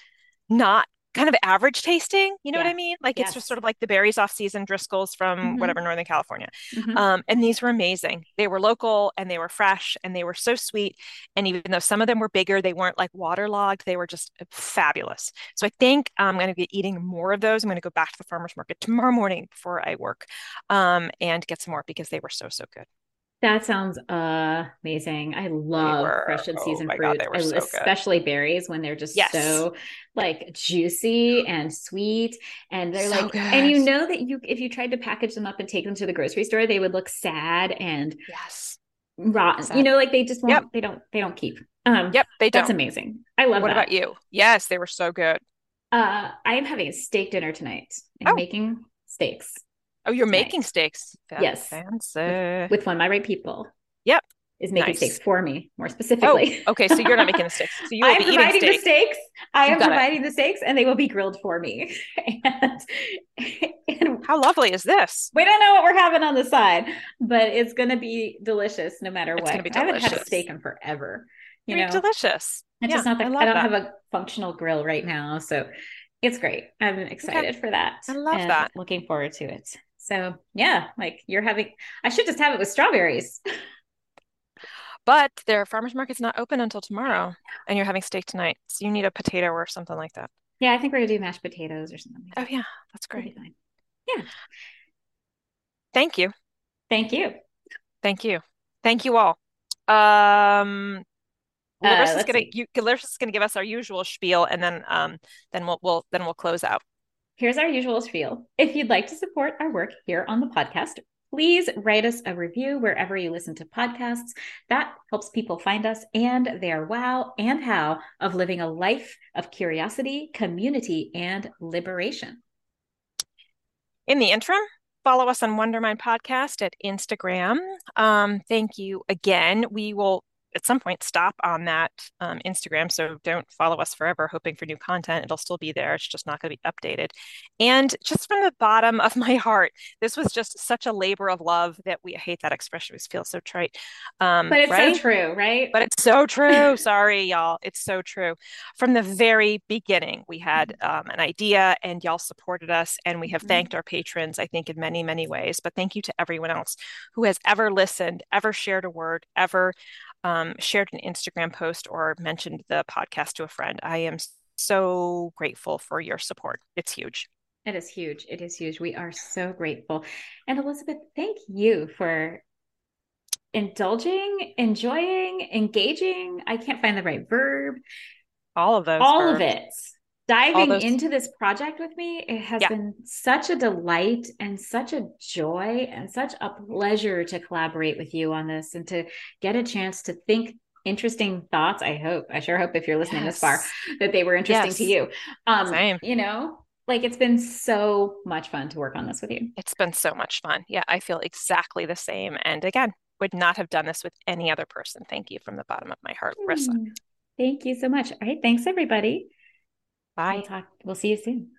[0.49, 2.65] not kind of average tasting you know yeah.
[2.65, 3.29] what i mean like yes.
[3.29, 5.57] it's just sort of like the berries off season driscolls from mm-hmm.
[5.59, 6.97] whatever northern california mm-hmm.
[6.97, 10.35] um, and these were amazing they were local and they were fresh and they were
[10.35, 10.97] so sweet
[11.37, 14.31] and even though some of them were bigger they weren't like waterlogged they were just
[14.51, 17.81] fabulous so i think i'm going to be eating more of those i'm going to
[17.81, 20.27] go back to the farmers market tomorrow morning before i work
[20.69, 22.85] um, and get some more because they were so so good
[23.43, 25.34] that sounds amazing.
[25.34, 28.26] I love were, fresh and seasoned oh fruit, God, so especially good.
[28.26, 29.32] berries when they're just yes.
[29.32, 29.74] so
[30.14, 32.36] like juicy and sweet,
[32.70, 33.41] and they're so like, good.
[33.41, 35.95] and you know that you if you tried to package them up and take them
[35.95, 38.78] to the grocery store, they would look sad and yes,
[39.16, 39.64] rotten.
[39.64, 39.76] Sad.
[39.78, 40.53] You know, like they just won't.
[40.53, 40.64] Yep.
[40.72, 41.01] They don't.
[41.12, 41.59] They don't keep.
[41.86, 42.61] Um, yep, they don't.
[42.61, 43.20] That's amazing.
[43.38, 43.55] I love.
[43.55, 43.62] That.
[43.62, 43.72] What that.
[43.72, 44.16] about you?
[44.30, 45.38] Yes, they were so good.
[45.93, 47.95] Uh, I am having a steak dinner tonight.
[48.24, 48.36] I'm oh.
[48.36, 49.55] making steaks.
[50.07, 51.16] Oh, you're making steaks.
[51.30, 51.68] yes.
[51.68, 52.20] Fancy.
[52.20, 53.66] With, with, one of my right people.
[54.05, 54.22] Yep.
[54.61, 54.96] Is making nice.
[54.98, 56.62] steaks for me more oh, specifically.
[56.66, 56.86] Oh, okay.
[56.86, 57.72] So you're not making the steaks.
[57.78, 58.72] So you will I am be providing steak.
[58.72, 59.18] the steaks.
[59.55, 60.24] I am providing it.
[60.24, 61.96] the steaks and they will be grilled for me.
[62.44, 62.82] and,
[63.88, 65.30] and how lovely is this?
[65.34, 66.84] We don't know what we're having on the side,
[67.20, 69.53] but it's going to be delicious no matter it's what.
[69.53, 69.90] Gonna be delicious.
[69.90, 71.26] I haven't had a steak in forever.
[71.66, 72.62] You know, delicious.
[72.82, 73.62] It's yeah, just not that I, I don't that.
[73.62, 75.38] have a functional grill right now.
[75.38, 75.68] So
[76.20, 76.64] it's great.
[76.80, 77.61] I'm excited okay.
[77.61, 78.03] for that.
[78.09, 78.72] I love that.
[78.74, 79.76] Looking forward to it.
[80.01, 81.70] So yeah, like you're having,
[82.03, 83.40] I should just have it with strawberries.
[85.05, 87.34] but their farmers market's not open until tomorrow,
[87.68, 90.30] and you're having steak tonight, so you need a potato or something like that.
[90.59, 92.24] Yeah, I think we're gonna do mashed potatoes or something.
[92.34, 92.62] Like oh yeah,
[92.94, 93.36] that's great.
[94.09, 94.24] Yeah.
[95.92, 96.32] Thank you.
[96.88, 97.34] Thank you.
[98.03, 98.40] Thank you.
[98.82, 99.38] Thank you all.
[99.86, 101.05] Um,
[101.82, 105.18] Larissa's uh, gonna you, Larissa's gonna give us our usual spiel, and then um
[105.53, 106.82] then we'll we'll then we'll close out.
[107.41, 108.47] Here's our usual spiel.
[108.59, 110.99] If you'd like to support our work here on the podcast,
[111.30, 114.32] please write us a review wherever you listen to podcasts.
[114.68, 119.51] That helps people find us and their wow and how of living a life of
[119.51, 122.43] curiosity, community, and liberation.
[124.07, 124.61] In the interim,
[125.03, 127.57] follow us on Wondermine Podcast at Instagram.
[127.97, 129.64] Um, thank you again.
[129.70, 130.24] We will
[130.55, 132.90] at some point stop on that um, Instagram.
[132.90, 135.24] So don't follow us forever hoping for new content.
[135.24, 135.94] It'll still be there.
[135.94, 137.11] It's just not going to be updated.
[137.59, 141.40] And just from the bottom of my heart, this was just such a labor of
[141.40, 142.96] love that we I hate that expression.
[142.96, 143.76] It feels so trite.
[144.20, 144.94] Um, but it's right?
[144.94, 145.70] so true, right?
[145.72, 146.76] But it's so true.
[146.76, 147.59] Sorry, y'all.
[147.62, 148.34] It's so true.
[148.76, 150.98] From the very beginning, we had mm-hmm.
[151.01, 152.98] um, an idea and y'all supported us.
[153.05, 153.48] And we have mm-hmm.
[153.48, 155.61] thanked our patrons, I think, in many, many ways.
[155.61, 156.76] But thank you to everyone else
[157.14, 159.72] who has ever listened, ever shared a word, ever
[160.25, 163.81] um, shared an Instagram post or mentioned the podcast to a friend.
[163.83, 164.18] I am
[164.57, 166.61] so grateful for your support.
[166.77, 167.29] It's huge.
[167.66, 168.27] It is huge.
[168.29, 168.81] It is huge.
[168.81, 170.05] We are so grateful.
[170.49, 172.43] And Elizabeth, thank you for
[173.53, 176.43] indulging, enjoying, engaging.
[176.47, 177.77] I can't find the right verb.
[178.57, 179.01] All of those.
[179.03, 179.35] All verbs.
[179.37, 179.64] of it
[180.31, 180.85] diving those...
[180.85, 182.68] into this project with me it has yeah.
[182.68, 188.14] been such a delight and such a joy and such a pleasure to collaborate with
[188.14, 189.05] you on this and to
[189.41, 190.55] get a chance to think
[190.85, 193.35] interesting thoughts i hope i sure hope if you're listening yes.
[193.35, 193.59] this far
[193.99, 194.76] that they were interesting yes.
[194.76, 195.09] to you
[195.49, 195.99] um Same.
[196.01, 199.74] you know like it's been so much fun to work on this with you it's
[199.74, 203.68] been so much fun yeah i feel exactly the same and again would not have
[203.68, 206.70] done this with any other person thank you from the bottom of my heart Larissa.
[206.70, 206.85] Hmm.
[207.37, 209.28] thank you so much all right thanks everybody
[210.21, 210.35] Bye.
[210.35, 210.66] We'll talk.
[210.85, 211.53] We'll see you soon.